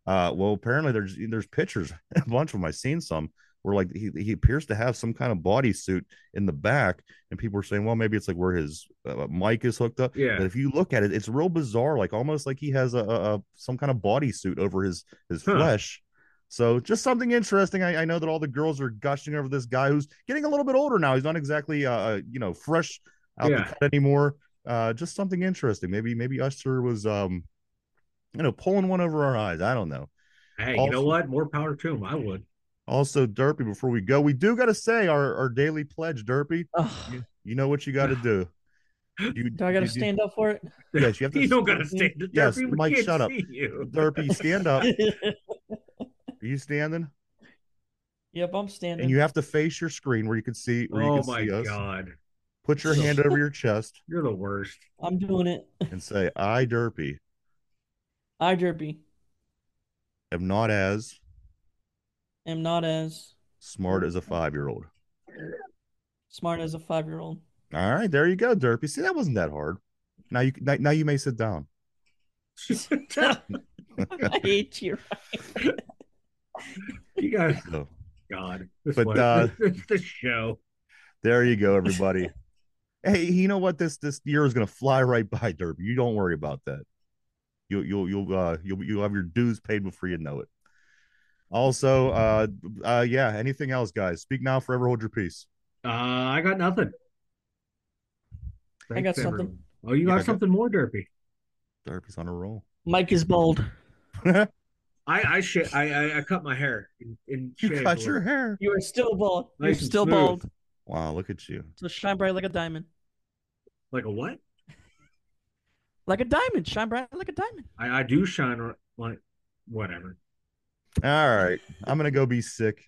[0.07, 0.27] Yeah.
[0.27, 2.65] Uh, well, apparently there's there's pictures, a bunch of them.
[2.65, 3.29] I've seen some
[3.63, 6.03] where like he, he appears to have some kind of bodysuit
[6.33, 9.63] in the back, and people are saying, well, maybe it's like where his uh, mic
[9.65, 10.15] is hooked up.
[10.15, 10.37] Yeah.
[10.37, 12.99] But if you look at it, it's real bizarre, like almost like he has a,
[12.99, 15.55] a, a some kind of bodysuit over his his huh.
[15.55, 16.01] flesh.
[16.49, 17.81] So just something interesting.
[17.81, 20.49] I, I, know that all the girls are gushing over this guy who's getting a
[20.49, 21.15] little bit older now.
[21.15, 22.99] He's not exactly uh, uh you know fresh
[23.39, 23.57] out yeah.
[23.57, 24.35] the cut anymore.
[24.65, 25.89] Uh, just something interesting.
[25.89, 27.43] Maybe maybe Usher was um
[28.33, 29.61] you know pulling one over our eyes.
[29.61, 30.09] I don't know.
[30.57, 31.29] Hey, also, you know what?
[31.29, 32.03] More power to him.
[32.03, 32.43] I would.
[32.87, 36.65] Also, Derpy, before we go, we do got to say our, our daily pledge, Derpy.
[37.11, 38.47] You, you, know what you got to do.
[39.19, 40.61] You, do I got to stand up for it?
[40.93, 41.39] Yes, you have to.
[41.39, 42.13] you don't got to stand.
[42.17, 43.31] Derpy, yes, Mike, shut up.
[43.31, 43.87] You.
[43.91, 44.83] Derpy, stand up.
[46.43, 47.07] Are you standing?
[48.33, 49.03] Yep, I'm standing.
[49.03, 50.87] And you have to face your screen where you can see.
[50.89, 51.67] Where oh you can oh my see us.
[51.67, 52.13] god!
[52.63, 54.01] Put your hand over your chest.
[54.07, 54.77] You're the worst.
[55.01, 55.67] I'm doing it.
[55.91, 57.17] And say, "I Derpy."
[58.39, 58.97] I Derpy.
[60.31, 61.19] Am not as.
[62.45, 63.33] Am not as.
[63.59, 64.85] Smart as a five-year-old.
[66.29, 67.39] Smart as a five-year-old.
[67.73, 68.89] All right, there you go, Derpy.
[68.89, 69.77] See, that wasn't that hard.
[70.29, 71.67] Now you now you may sit down.
[72.69, 74.97] I hate you.
[77.17, 77.87] you guys, oh.
[78.31, 80.59] God, this but uh, the show.
[81.21, 82.29] There you go, everybody.
[83.03, 83.77] hey, you know what?
[83.77, 85.79] This this year is gonna fly right by, Derpy.
[85.79, 86.83] You don't worry about that.
[87.69, 90.49] You'll you'll you'll uh you'll you'll have your dues paid before you know it.
[91.51, 92.47] Also, uh,
[92.83, 93.35] uh, yeah.
[93.35, 94.21] Anything else, guys?
[94.21, 95.47] Speak now, forever hold your peace.
[95.83, 96.91] Uh, I got nothing.
[98.89, 99.39] Thanks, I got everyone.
[99.39, 99.59] something.
[99.85, 100.55] Oh, you yeah, got something got...
[100.55, 101.05] more, Derpy.
[101.87, 102.63] Derpy's on a roll.
[102.85, 103.63] Mike is bald.
[104.25, 104.47] I
[105.07, 106.89] I, sh- I I I cut my hair.
[106.99, 108.57] In, in you cut your hair.
[108.61, 109.47] You are still bald.
[109.59, 110.15] Nice You're still smooth.
[110.15, 110.49] bald.
[110.85, 111.63] Wow, look at you.
[111.75, 112.85] So shine bright like a diamond.
[113.91, 114.37] Like a what?
[116.05, 116.67] Like a diamond.
[116.67, 117.65] Shine bright like a diamond.
[117.77, 119.19] I, I do shine like
[119.67, 120.17] whatever.
[121.03, 121.59] All right.
[121.85, 122.83] I'm gonna go be sick.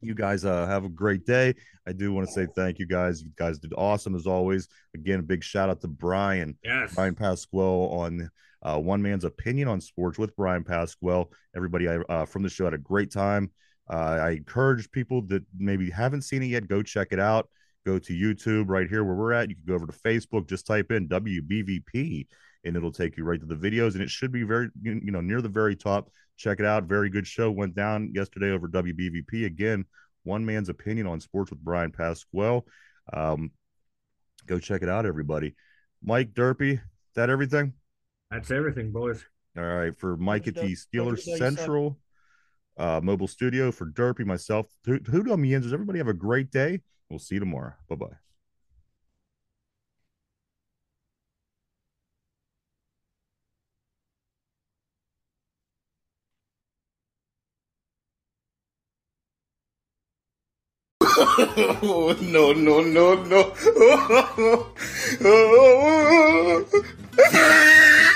[0.00, 1.54] you guys uh, have a great day.
[1.86, 3.22] I do want to say thank you guys.
[3.22, 4.68] You guys did awesome as always.
[4.94, 6.58] Again, a big shout out to Brian.
[6.64, 6.94] Yes.
[6.94, 8.30] Brian Pasquale on
[8.62, 11.26] uh, One Man's Opinion on Sports with Brian Pasquale.
[11.54, 13.50] Everybody uh, from the show had a great time.
[13.88, 17.48] Uh, I encourage people that maybe haven't seen it yet, go check it out.
[17.84, 19.48] Go to YouTube right here where we're at.
[19.48, 22.26] You can go over to Facebook, just type in WBVP,
[22.64, 23.92] and it'll take you right to the videos.
[23.94, 26.10] And it should be very, you know, near the very top.
[26.36, 26.84] Check it out.
[26.84, 27.50] Very good show.
[27.50, 29.46] Went down yesterday over WBVP.
[29.46, 29.84] Again,
[30.24, 32.62] one man's opinion on sports with Brian Pasquale.
[33.12, 33.52] Um,
[34.46, 35.54] go check it out, everybody.
[36.02, 36.80] Mike Derpy,
[37.14, 37.72] that everything?
[38.30, 39.24] That's everything, boys.
[39.56, 39.96] All right.
[39.98, 41.98] For Mike at the Steelers Central
[42.76, 46.80] uh, Mobile Studio, for Derpy, myself, 2 Dum Yinzers, everybody have a great day.
[47.08, 47.72] We'll see you tomorrow.
[47.88, 48.25] Bye bye.
[62.20, 63.52] no, no, no, no.